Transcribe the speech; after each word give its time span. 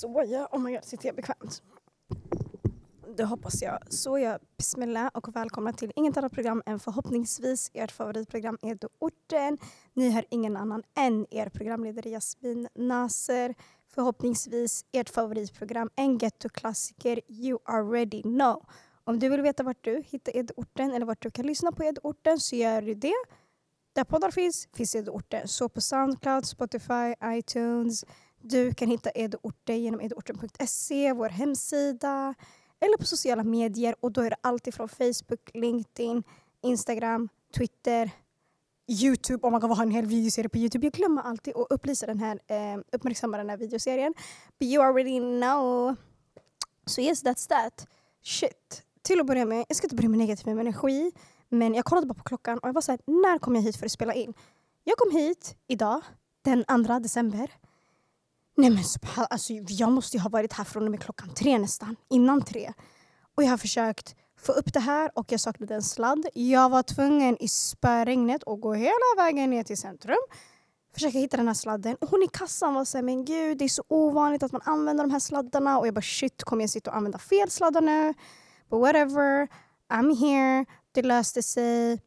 Såja, 0.00 0.48
oh 0.52 0.60
my 0.60 0.72
god, 0.72 0.84
sitter 0.84 1.06
jag 1.06 1.16
bekvämt? 1.16 1.62
Det 3.16 3.24
hoppas 3.24 3.62
jag. 3.62 3.92
Såja, 3.92 4.38
bismillah 4.56 5.10
och 5.14 5.36
välkomna 5.36 5.72
till 5.72 5.92
inget 5.96 6.16
annat 6.16 6.32
program 6.32 6.62
än 6.66 6.78
förhoppningsvis 6.78 7.70
ert 7.74 7.90
favoritprogram 7.90 8.58
Edo-orten. 8.62 9.58
Ni 9.92 10.10
hör 10.10 10.24
ingen 10.30 10.56
annan 10.56 10.82
än 10.96 11.26
er 11.30 11.48
programledare 11.48 12.10
Jasmin 12.10 12.68
Naser. 12.74 13.54
Förhoppningsvis 13.88 14.84
ert 14.92 15.08
favoritprogram, 15.08 15.90
en 15.96 16.18
gettoklassiker 16.18 17.20
You 17.28 17.58
already 17.64 18.22
know. 18.22 18.64
Om 19.04 19.18
du 19.18 19.28
vill 19.28 19.42
veta 19.42 19.62
vart 19.62 19.84
du 19.84 20.02
hittar 20.06 20.36
Edo-orten 20.36 20.92
eller 20.92 21.06
vart 21.06 21.22
du 21.22 21.30
kan 21.30 21.46
lyssna 21.46 21.72
på 21.72 21.84
Edo-orten 21.84 22.40
så 22.40 22.56
gör 22.56 22.82
du 22.82 22.94
det. 22.94 23.24
Där 23.94 24.04
poddar 24.04 24.30
finns, 24.30 24.68
finns 24.72 24.94
Edo-orten. 24.94 25.48
Så 25.48 25.68
på 25.68 25.80
Soundcloud, 25.80 26.46
Spotify, 26.46 27.14
iTunes, 27.24 28.04
du 28.40 28.74
kan 28.74 28.88
hitta 28.88 29.10
Edoorten 29.14 29.82
genom 29.82 30.00
edoorten.se, 30.00 31.12
vår 31.12 31.28
hemsida 31.28 32.34
eller 32.80 32.96
på 32.96 33.04
sociala 33.04 33.44
medier. 33.44 33.94
Och 34.00 34.12
då 34.12 34.20
är 34.20 34.30
det 34.30 34.36
allt 34.40 34.66
ifrån 34.66 34.88
Facebook, 34.88 35.50
LinkedIn, 35.54 36.22
Instagram, 36.62 37.28
Twitter, 37.56 38.10
Youtube. 38.88 39.46
Oh 39.46 39.52
my 39.52 39.58
God, 39.58 39.70
ha 39.70 39.76
har 39.76 39.82
en 39.82 39.90
hel 39.90 40.06
videoserie 40.06 40.48
på 40.48 40.58
Youtube? 40.58 40.86
Jag 40.86 40.92
glömmer 40.92 41.22
alltid 41.22 41.56
att 41.56 41.66
upplysa 41.70 42.06
den 42.06 42.18
här, 42.18 42.40
eh, 42.46 42.80
uppmärksamma 42.92 43.36
den 43.36 43.50
här 43.50 43.56
videoserien. 43.56 44.14
But 44.58 44.68
you 44.68 44.84
already 44.84 45.18
know. 45.40 45.96
So 46.86 47.00
yes, 47.00 47.24
that's 47.24 47.48
that. 47.48 47.86
Shit. 48.22 48.82
Till 49.02 49.20
att 49.20 49.26
börja 49.26 49.44
med, 49.44 49.64
jag 49.68 49.76
ska 49.76 49.84
inte 49.84 49.96
börja 49.96 50.08
med 50.08 50.18
negativ 50.18 50.48
energi. 50.48 51.12
Men 51.48 51.74
jag 51.74 51.84
kollade 51.84 52.06
bara 52.06 52.14
på 52.14 52.22
klockan 52.22 52.58
och 52.58 52.68
jag 52.68 52.72
var 52.72 52.80
såhär, 52.80 53.00
när 53.06 53.38
kom 53.38 53.54
jag 53.54 53.62
hit 53.62 53.76
för 53.76 53.86
att 53.86 53.92
spela 53.92 54.14
in? 54.14 54.34
Jag 54.84 54.98
kom 54.98 55.10
hit 55.10 55.56
idag, 55.66 56.00
den 56.42 56.64
2 56.86 56.98
december. 56.98 57.50
Nej 58.58 58.70
men 58.70 58.84
alltså, 59.30 59.52
jag 59.52 59.92
måste 59.92 60.16
ju 60.16 60.20
ha 60.20 60.30
varit 60.30 60.52
här 60.52 60.64
från 60.64 60.84
och 60.84 60.90
med 60.90 61.02
klockan 61.02 61.34
tre 61.34 61.58
nästan, 61.58 61.96
innan 62.10 62.42
tre. 62.42 62.72
Och 63.36 63.42
jag 63.42 63.50
har 63.50 63.56
försökt 63.56 64.14
få 64.40 64.52
upp 64.52 64.72
det 64.72 64.80
här 64.80 65.10
och 65.14 65.32
jag 65.32 65.40
saknade 65.40 65.74
en 65.74 65.82
sladd. 65.82 66.26
Jag 66.34 66.68
var 66.68 66.82
tvungen 66.82 67.42
i 67.42 67.48
spöregnet 67.48 68.42
att 68.46 68.60
gå 68.60 68.74
hela 68.74 69.14
vägen 69.16 69.50
ner 69.50 69.62
till 69.62 69.76
centrum. 69.76 70.16
Försöka 70.94 71.18
hitta 71.18 71.36
den 71.36 71.46
här 71.46 71.54
sladden. 71.54 71.96
Och 72.00 72.10
hon 72.10 72.22
i 72.22 72.28
kassan 72.32 72.74
var 72.74 72.84
såhär, 72.84 73.02
men 73.02 73.24
gud 73.24 73.58
det 73.58 73.64
är 73.64 73.68
så 73.68 73.84
ovanligt 73.88 74.42
att 74.42 74.52
man 74.52 74.62
använder 74.64 75.04
de 75.04 75.10
här 75.10 75.20
sladdarna. 75.20 75.78
Och 75.78 75.86
jag 75.86 75.94
bara 75.94 76.02
shit, 76.02 76.44
kommer 76.44 76.62
jag 76.62 76.70
sitta 76.70 76.90
och 76.90 76.96
använda 76.96 77.18
fel 77.18 77.50
sladdar 77.50 77.80
nu? 77.80 78.14
But 78.70 78.80
whatever, 78.80 79.48
I'm 79.92 80.16
here. 80.16 80.64
Det 80.92 81.02
löste 81.02 81.42
sig. 81.42 82.00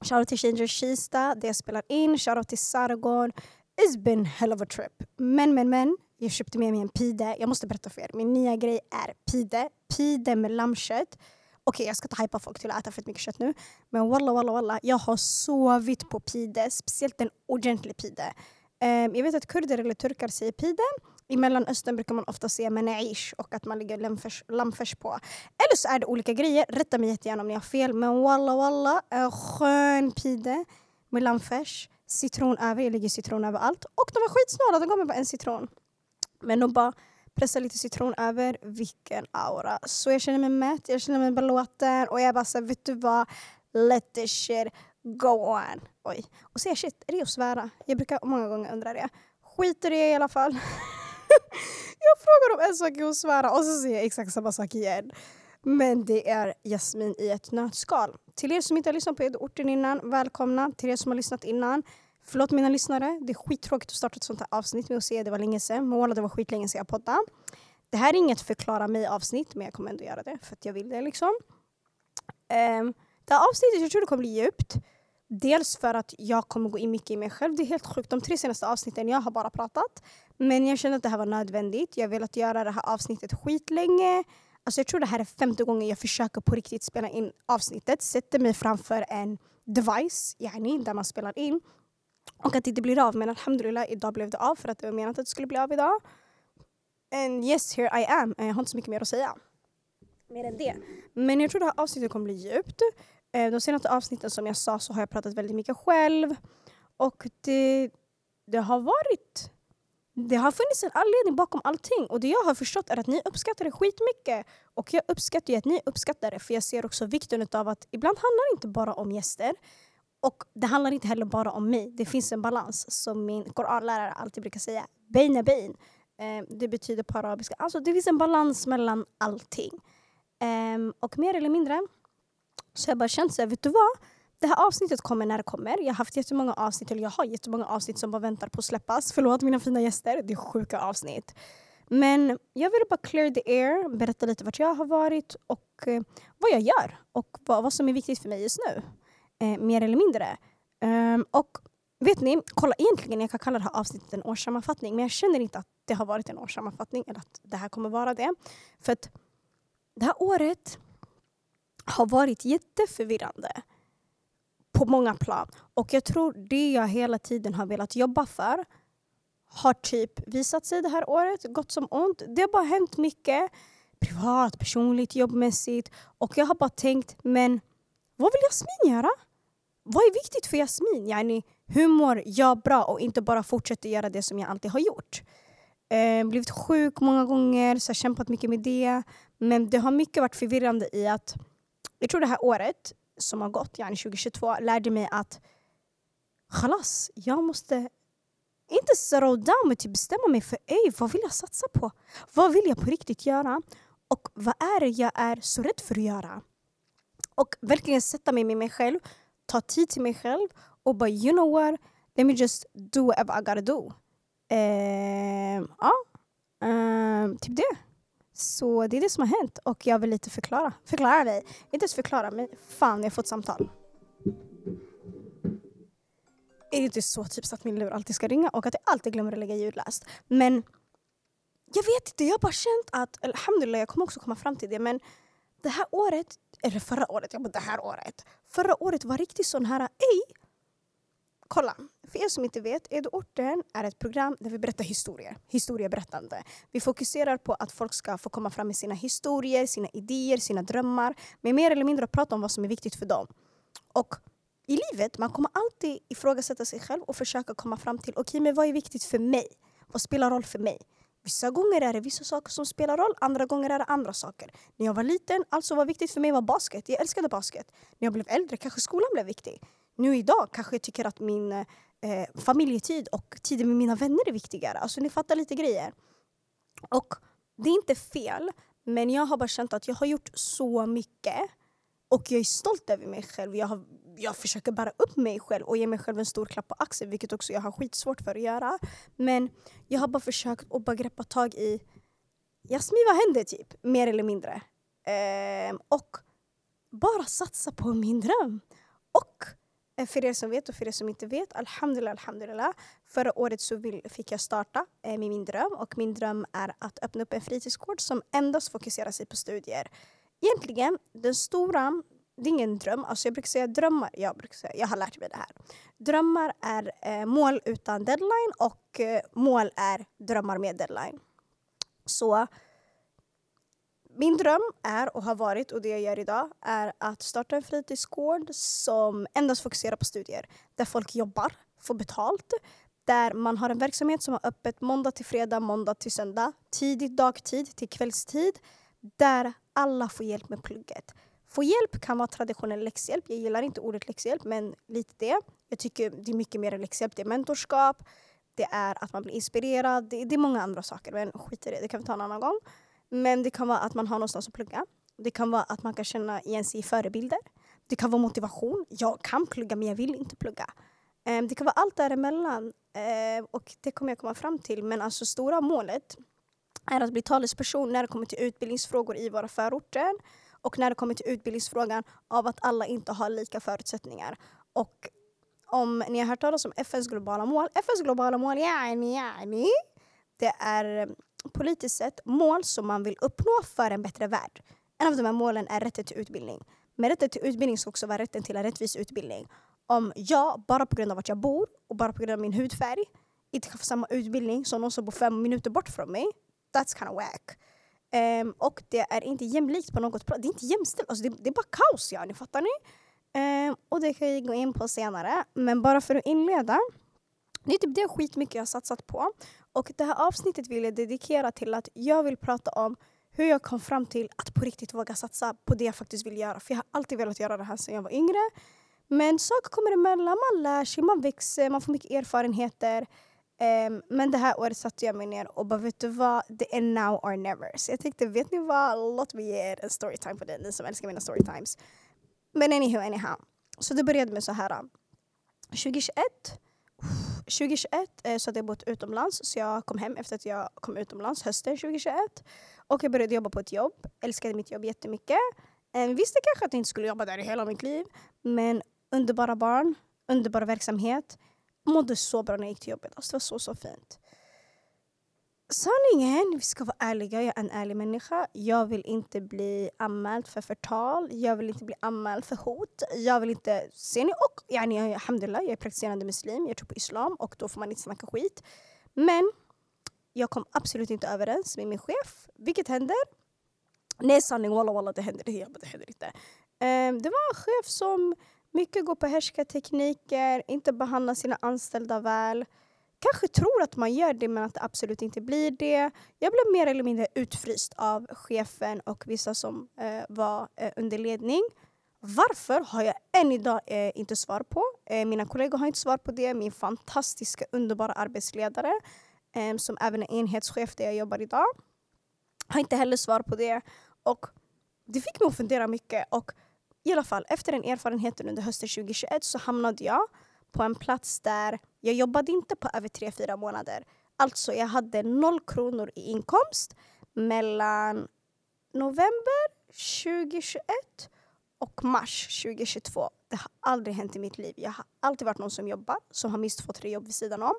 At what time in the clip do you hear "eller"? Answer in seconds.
19.78-19.94, 25.08-25.76, 131.34-131.48, 136.90-137.02, 149.82-149.96, 157.06-157.20, 236.62-236.80, 251.70-251.84, 294.06-294.22, 486.86-487.02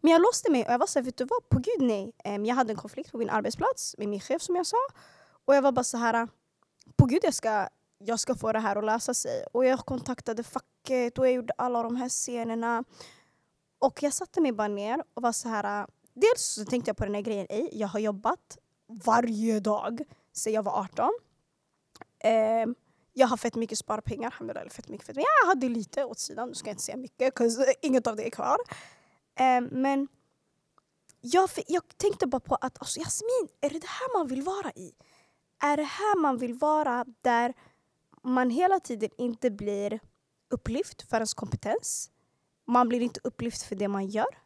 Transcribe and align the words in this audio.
Men 0.00 0.12
jag 0.12 0.22
låste 0.22 0.50
mig 0.50 0.66
och 0.66 0.72
jag 0.72 0.78
var 0.78 0.86
såhär, 0.86 1.04
vet 1.04 1.16
du 1.16 1.24
vad? 1.24 1.48
På 1.48 1.58
gud 1.58 1.88
nej. 1.88 2.12
Jag 2.46 2.54
hade 2.54 2.72
en 2.72 2.76
konflikt 2.76 3.12
på 3.12 3.18
min 3.18 3.30
arbetsplats 3.30 3.94
med 3.98 4.08
min 4.08 4.20
chef 4.20 4.42
som 4.42 4.56
jag 4.56 4.66
sa. 4.66 4.76
Och 5.44 5.54
jag 5.54 5.62
var 5.62 5.72
bara 5.72 5.84
så 5.84 5.96
här, 5.96 6.28
på 6.96 7.06
gud 7.06 7.20
jag 7.22 7.34
ska, 7.34 7.68
jag 8.04 8.20
ska 8.20 8.34
få 8.34 8.52
det 8.52 8.58
här 8.58 8.76
att 8.76 8.84
lösa 8.84 9.14
sig. 9.14 9.44
Och 9.52 9.64
jag 9.64 9.78
kontaktade 9.78 10.42
facket 10.42 11.18
och 11.18 11.26
jag 11.26 11.32
gjorde 11.32 11.52
alla 11.58 11.82
de 11.82 11.96
här 11.96 12.08
scenerna. 12.08 12.84
Och 13.78 14.02
jag 14.02 14.12
satte 14.12 14.40
mig 14.40 14.52
bara 14.52 14.68
ner 14.68 15.04
och 15.14 15.22
var 15.22 15.32
så 15.32 15.48
här. 15.48 15.86
Dels 16.14 16.42
så 16.42 16.64
tänkte 16.64 16.88
jag 16.88 16.96
på 16.96 17.04
den 17.04 17.14
här 17.14 17.22
grejen, 17.22 17.46
ej, 17.50 17.68
jag 17.72 17.88
har 17.88 18.00
jobbat 18.00 18.58
varje 18.86 19.60
dag 19.60 20.02
sedan 20.32 20.52
jag 20.52 20.62
var 20.62 20.80
18. 20.80 21.04
Um, 21.04 21.10
ehm, 22.20 22.74
jag 23.12 23.26
har 23.26 23.36
fett 23.36 23.54
mycket 23.54 23.78
sparpengar, 23.78 24.30
fett 24.30 24.88
mycket, 24.88 25.06
fett, 25.06 25.16
mycket. 25.16 25.32
jag 25.42 25.48
hade 25.48 25.68
lite 25.68 26.04
åt 26.04 26.18
sidan, 26.18 26.48
nu 26.48 26.54
ska 26.54 26.68
jag 26.68 26.72
inte 26.72 26.82
säga 26.82 26.96
mycket, 26.96 27.38
för 27.38 27.74
inget 27.86 28.06
av 28.06 28.16
det 28.16 28.26
är 28.26 28.30
kvar. 28.30 28.56
Um, 29.40 29.64
men 29.64 30.08
jag, 31.20 31.50
jag 31.66 31.82
tänkte 31.96 32.26
bara 32.26 32.40
på 32.40 32.54
att 32.54 32.78
alltså, 32.78 33.00
Jasmin, 33.00 33.48
är 33.60 33.70
det 33.70 33.78
det 33.78 33.86
här 33.86 34.18
man 34.18 34.26
vill 34.26 34.42
vara 34.42 34.70
i? 34.70 34.92
Är 35.58 35.76
det 35.76 35.82
här 35.82 36.20
man 36.20 36.38
vill 36.38 36.54
vara 36.54 37.04
där 37.22 37.54
man 38.24 38.50
hela 38.50 38.80
tiden 38.80 39.10
inte 39.18 39.50
blir 39.50 40.00
upplyft 40.50 41.02
för 41.02 41.16
ens 41.16 41.34
kompetens? 41.34 42.10
Man 42.66 42.88
blir 42.88 43.00
inte 43.00 43.20
upplyft 43.24 43.62
för 43.62 43.76
det 43.76 43.88
man 43.88 44.06
gör. 44.06 44.38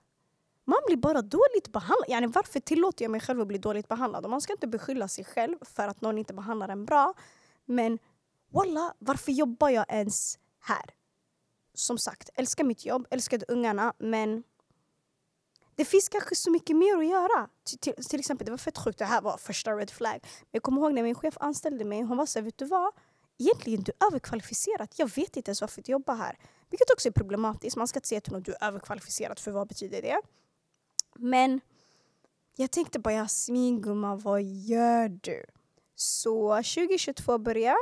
Man 0.65 0.79
blir 0.87 0.97
bara 0.97 1.23
dåligt 1.23 1.73
behandlad. 1.73 2.09
Yani 2.09 2.27
varför 2.27 2.61
tillåter 2.61 3.05
jag 3.05 3.11
mig 3.13 3.21
själv 3.21 3.41
att 3.41 3.47
bli 3.47 3.59
dåligt 3.59 3.89
behandlad? 3.89 4.25
Och 4.25 4.31
man 4.31 4.41
ska 4.41 4.53
inte 4.53 4.67
beskylla 4.67 5.09
sig 5.09 5.25
själv 5.25 5.57
för 5.63 5.89
att 5.89 6.01
någon 6.01 6.19
inte 6.19 6.35
behandlar 6.35 6.69
en 6.69 6.85
bra. 6.85 7.15
Men 7.65 7.99
Walla, 8.51 8.95
varför 8.99 9.33
jobbar 9.33 9.69
jag 9.69 9.85
ens 9.89 10.39
här? 10.61 10.85
Som 11.75 11.99
sagt, 11.99 12.31
älskar 12.35 12.65
mitt 12.65 12.87
jobb, 12.87 13.07
älskade 13.11 13.45
ungarna 13.49 13.93
men 13.99 14.43
det 15.77 15.85
finns 15.85 16.09
kanske 16.09 16.35
så 16.35 16.51
mycket 16.51 16.77
mer 16.77 16.97
att 16.97 17.07
göra. 17.07 17.49
Till, 17.65 17.79
till, 17.79 18.05
till, 18.05 18.21
exempel, 18.21 18.45
det 18.45 18.51
var 18.51 18.59
fett 18.59 18.79
sjukt, 18.79 18.99
det 18.99 19.05
här 19.05 19.21
var 19.21 19.37
första 19.37 19.73
red 19.73 19.91
flag. 19.91 20.21
Men 20.23 20.49
jag 20.51 20.63
kommer 20.63 20.81
ihåg 20.81 20.95
när 20.95 21.03
min 21.03 21.15
chef 21.15 21.37
anställde 21.41 21.85
mig, 21.85 22.03
hon 22.03 22.17
var 22.17 22.27
såhär, 22.27 22.45
vet 22.45 22.59
du 22.59 22.65
vad? 22.65 22.93
Egentligen 23.39 23.83
du 23.83 23.93
är 23.99 24.07
överkvalificerad, 24.07 24.89
jag 24.97 25.07
vet 25.17 25.37
inte 25.37 25.49
ens 25.49 25.61
varför 25.61 25.83
du 25.83 25.93
jobbar 25.93 26.15
här. 26.15 26.39
Vilket 26.71 26.91
också 26.91 27.09
är 27.09 27.13
problematiskt, 27.13 27.77
man 27.77 27.89
ska 27.89 27.99
inte 27.99 28.09
säga 28.09 28.21
till 28.21 28.33
någon 28.33 28.43
du 28.43 28.53
är 28.53 28.65
överkvalificerad 28.65 29.39
för 29.39 29.51
vad 29.51 29.69
betyder 29.69 30.03
det? 30.03 30.21
Men 31.15 31.61
jag 32.57 32.71
tänkte 32.71 32.99
bara 32.99 33.15
Jasmin 33.15 33.83
gumman, 33.83 34.19
vad 34.19 34.43
gör 34.43 35.09
du? 35.09 35.45
Så 35.95 36.57
2022 36.57 37.39
börjar, 37.39 37.77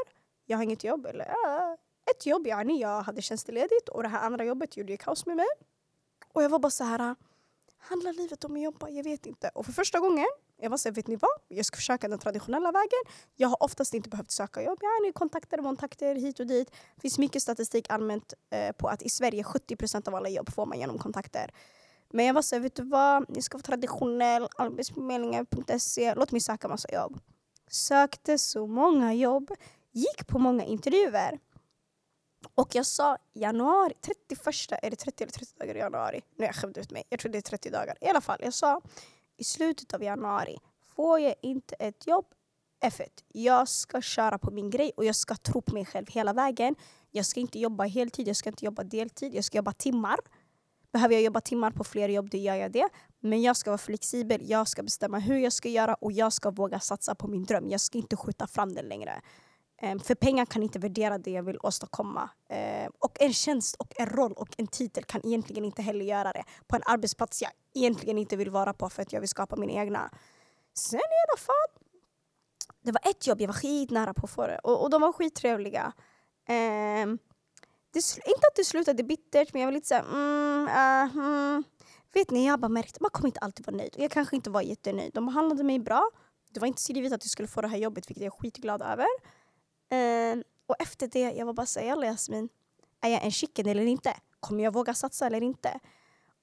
jag 0.46 0.58
har 0.58 0.64
inget 0.64 0.84
jobb. 0.84 1.06
Eller, 1.06 1.24
äh, 1.24 1.74
ett 2.10 2.26
jobb 2.26 2.46
yani, 2.46 2.80
jag 2.80 3.02
hade 3.02 3.22
tjänstledigt 3.22 3.88
och 3.88 4.02
det 4.02 4.08
här 4.08 4.26
andra 4.26 4.44
jobbet 4.44 4.76
gjorde 4.76 4.92
ju 4.92 4.96
kaos 4.96 5.26
med 5.26 5.36
mig. 5.36 5.46
Och 6.32 6.42
jag 6.42 6.48
var 6.48 6.58
bara 6.58 6.70
så 6.70 6.84
här, 6.84 7.00
ah, 7.00 7.14
handlar 7.78 8.12
livet 8.12 8.44
om 8.44 8.54
att 8.54 8.62
jobba? 8.62 8.88
Jag 8.88 9.04
vet 9.04 9.26
inte. 9.26 9.50
Och 9.54 9.66
för 9.66 9.72
första 9.72 10.00
gången, 10.00 10.26
jag 10.64 10.70
var 10.70 10.76
så 10.76 10.90
vet 10.90 11.06
ni 11.06 11.16
vad? 11.16 11.30
Jag 11.48 11.66
ska 11.66 11.76
försöka 11.76 12.08
den 12.08 12.18
traditionella 12.18 12.72
vägen. 12.72 13.16
Jag 13.36 13.48
har 13.48 13.62
oftast 13.62 13.94
inte 13.94 14.08
behövt 14.08 14.30
söka 14.30 14.62
jobb. 14.62 14.78
Jag 14.80 14.88
har 14.88 15.12
kontakter, 15.12 15.58
kontakter 15.58 16.14
hit 16.14 16.40
och 16.40 16.46
dit. 16.46 16.70
Det 16.94 17.00
finns 17.00 17.18
mycket 17.18 17.42
statistik 17.42 17.90
allmänt 17.90 18.34
eh, 18.50 18.72
på 18.72 18.88
att 18.88 19.02
i 19.02 19.08
Sverige 19.08 19.42
70% 19.42 20.08
av 20.08 20.14
alla 20.14 20.28
jobb 20.28 20.52
får 20.52 20.66
man 20.66 20.78
genom 20.78 20.98
kontakter. 20.98 21.50
Men 22.12 22.24
jag 22.24 22.34
var 22.34 22.42
så 22.42 22.58
vet 22.58 22.74
du 22.74 22.82
vad? 22.82 23.24
Jag 23.28 23.42
ska 23.42 23.58
vara 23.58 23.62
traditionell, 23.62 24.48
arbetsförmedlingen.se. 24.56 26.14
Låt 26.14 26.32
mig 26.32 26.40
söka 26.40 26.68
massa 26.68 26.94
jobb. 26.94 27.20
Sökte 27.70 28.38
så 28.38 28.66
många 28.66 29.14
jobb 29.14 29.50
gick 29.92 30.26
på 30.26 30.38
många 30.38 30.64
intervjuer. 30.64 31.38
Och 32.54 32.74
jag 32.74 32.86
sa 32.86 33.16
januari, 33.32 33.94
31, 34.00 34.46
är 34.82 34.90
det 34.90 34.96
30 34.96 35.24
eller 35.24 35.32
30 35.32 35.58
dagar 35.58 35.74
i 35.74 35.78
januari? 35.78 36.22
Nu 36.36 36.44
har 36.44 36.48
jag 36.48 36.54
skämt 36.54 36.78
ut 36.78 36.90
mig, 36.90 37.04
jag 37.08 37.20
tror 37.20 37.32
det 37.32 37.38
är 37.38 37.42
30 37.42 37.70
dagar. 37.70 37.96
I 38.00 38.08
alla 38.08 38.20
fall, 38.20 38.38
jag 38.42 38.54
sa 38.54 38.80
i 39.36 39.44
slutet 39.44 39.94
av 39.94 40.02
januari, 40.02 40.58
får 40.96 41.20
jag 41.20 41.34
inte 41.42 41.74
ett 41.74 42.06
jobb, 42.06 42.26
F1. 42.84 43.08
Jag 43.28 43.68
ska 43.68 44.00
köra 44.00 44.38
på 44.38 44.50
min 44.50 44.70
grej 44.70 44.92
och 44.96 45.04
jag 45.04 45.16
ska 45.16 45.34
tro 45.34 45.62
på 45.62 45.74
mig 45.74 45.84
själv 45.84 46.06
hela 46.08 46.32
vägen. 46.32 46.74
Jag 47.10 47.26
ska 47.26 47.40
inte 47.40 47.58
jobba 47.58 47.84
heltid, 47.84 48.28
jag 48.28 48.36
ska 48.36 48.48
inte 48.50 48.64
jobba 48.64 48.82
deltid, 48.84 49.34
jag 49.34 49.44
ska 49.44 49.58
jobba 49.58 49.72
timmar. 49.72 50.16
Behöver 50.92 51.14
jag 51.14 51.22
jobba 51.22 51.40
timmar 51.40 51.70
på 51.70 51.84
fler 51.84 52.08
jobb, 52.08 52.30
då 52.30 52.38
gör 52.38 52.54
jag 52.54 52.72
det. 52.72 52.88
Men 53.20 53.42
jag 53.42 53.56
ska 53.56 53.70
vara 53.70 53.78
flexibel, 53.78 54.50
jag 54.50 54.68
ska 54.68 54.82
bestämma 54.82 55.18
hur 55.18 55.38
jag 55.38 55.52
ska 55.52 55.68
göra 55.68 55.94
och 55.94 56.12
jag 56.12 56.32
ska 56.32 56.50
våga 56.50 56.80
satsa 56.80 57.14
på 57.14 57.28
min 57.28 57.44
dröm. 57.44 57.68
Jag 57.68 57.80
ska 57.80 57.98
inte 57.98 58.16
skjuta 58.16 58.46
fram 58.46 58.74
den 58.74 58.84
längre. 58.84 59.22
Ehm, 59.78 60.00
för 60.00 60.14
pengar 60.14 60.46
kan 60.46 60.62
inte 60.62 60.78
värdera 60.78 61.18
det 61.18 61.30
jag 61.30 61.42
vill 61.42 61.58
åstadkomma. 61.62 62.30
Ehm, 62.48 62.92
och 62.98 63.20
en 63.20 63.32
tjänst, 63.32 63.76
och 63.78 63.92
en 64.00 64.06
roll 64.06 64.32
och 64.32 64.48
en 64.56 64.66
titel 64.66 65.04
kan 65.04 65.26
egentligen 65.26 65.64
inte 65.64 65.82
heller 65.82 66.04
göra 66.04 66.32
det 66.32 66.44
på 66.66 66.76
en 66.76 66.82
arbetsplats 66.86 67.42
jag 67.42 67.50
egentligen 67.74 68.18
inte 68.18 68.36
vill 68.36 68.50
vara 68.50 68.72
på 68.72 68.90
för 68.90 69.02
att 69.02 69.12
jag 69.12 69.20
vill 69.20 69.28
skapa 69.28 69.56
min 69.56 69.70
egna. 69.70 70.10
Sen 70.74 70.98
i 70.98 71.20
alla 71.28 71.38
fall, 71.38 71.84
det 72.82 72.92
var 72.92 73.10
ett 73.10 73.26
jobb 73.26 73.40
jag 73.40 73.48
var 73.48 73.54
skitnära 73.54 74.14
på 74.14 74.26
förra 74.26 74.58
och, 74.58 74.82
och 74.82 74.90
de 74.90 75.00
var 75.00 75.12
skittrevliga. 75.12 75.92
Um, 76.48 77.18
det, 77.92 77.98
inte 78.26 78.46
att 78.50 78.56
det 78.56 78.64
slutade 78.64 79.02
bittert 79.02 79.52
men 79.52 79.62
jag 79.62 79.66
var 79.66 79.72
lite 79.72 79.88
såhär, 79.88 80.02
mm, 80.02 80.68
uh, 80.68 81.16
mm. 81.16 81.64
Vet 82.14 82.30
ni, 82.30 82.46
jag 82.46 82.52
har 82.52 82.58
bara 82.58 82.68
märkt 82.68 82.96
att 82.96 83.00
man 83.00 83.10
kommer 83.10 83.28
inte 83.28 83.40
alltid 83.40 83.66
vara 83.66 83.76
nöjd. 83.76 83.94
Och 83.96 84.02
jag 84.02 84.10
kanske 84.10 84.36
inte 84.36 84.50
var 84.50 84.62
jättenöjd. 84.62 85.10
De 85.14 85.26
behandlade 85.26 85.64
mig 85.64 85.78
bra. 85.78 86.10
Det 86.50 86.60
var 86.60 86.66
inte 86.66 86.82
skrivet 86.82 87.12
att 87.12 87.24
jag 87.24 87.30
skulle 87.30 87.48
få 87.48 87.60
det 87.60 87.68
här 87.68 87.78
jobbet 87.78 88.10
vilket 88.10 88.24
jag 88.24 88.34
är 88.34 88.40
skitglad 88.40 88.82
över. 88.82 89.06
Ehm, 89.90 90.44
och 90.66 90.76
efter 90.78 91.06
det, 91.06 91.32
jag 91.32 91.46
var 91.46 91.52
bara 91.52 91.66
såhär, 91.66 91.86
jalla 91.86 92.06
Jasmin, 92.06 92.48
är 93.00 93.08
jag 93.08 93.24
en 93.24 93.30
chicken 93.30 93.66
eller 93.66 93.86
inte? 93.86 94.16
Kommer 94.40 94.64
jag 94.64 94.74
våga 94.74 94.94
satsa 94.94 95.26
eller 95.26 95.42
inte? 95.42 95.80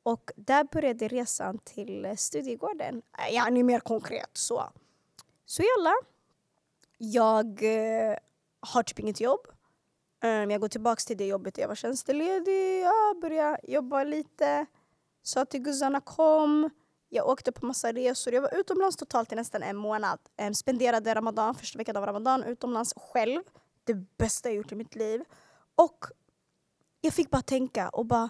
Och 0.03 0.31
där 0.35 0.63
började 0.63 1.07
resan 1.07 1.57
till 1.57 2.05
eh, 2.05 2.15
studiegården. 2.15 3.01
Äh, 3.17 3.35
ja, 3.35 3.47
är 3.47 3.63
mer 3.63 3.79
konkret 3.79 4.29
så. 4.33 4.63
Så 5.45 5.63
jalla. 5.63 5.93
Jag 6.97 7.63
eh, 7.63 8.15
har 8.59 8.83
typ 8.83 8.99
inget 8.99 9.19
jobb. 9.19 9.47
Um, 10.23 10.51
jag 10.51 10.61
går 10.61 10.67
tillbaka 10.67 10.99
till 10.99 11.17
det 11.17 11.25
jobbet 11.25 11.57
jag 11.57 11.67
var 11.67 11.75
tjänstledig, 11.75 12.81
Jag 12.81 13.19
började 13.19 13.59
jobba 13.63 14.03
lite. 14.03 14.65
Sa 15.23 15.45
till 15.45 15.61
guzzarna 15.61 15.99
kom. 16.01 16.69
Jag 17.13 17.27
åkte 17.29 17.51
på 17.51 17.65
massa 17.65 17.91
resor. 17.91 18.33
Jag 18.33 18.41
var 18.41 18.59
utomlands 18.59 18.97
totalt 18.97 19.31
i 19.31 19.35
nästan 19.35 19.63
en 19.63 19.75
månad. 19.75 20.19
Um, 20.41 20.53
spenderade 20.53 21.15
Ramadan, 21.15 21.55
första 21.55 21.77
veckan 21.77 21.97
av 21.97 22.05
Ramadan 22.05 22.43
utomlands 22.43 22.93
själv. 22.97 23.41
Det 23.83 23.93
bästa 23.93 24.49
jag 24.49 24.55
gjort 24.55 24.71
i 24.71 24.75
mitt 24.75 24.95
liv. 24.95 25.23
Och 25.75 26.05
jag 27.01 27.13
fick 27.13 27.29
bara 27.29 27.41
tänka 27.41 27.89
och 27.89 28.05
bara 28.05 28.29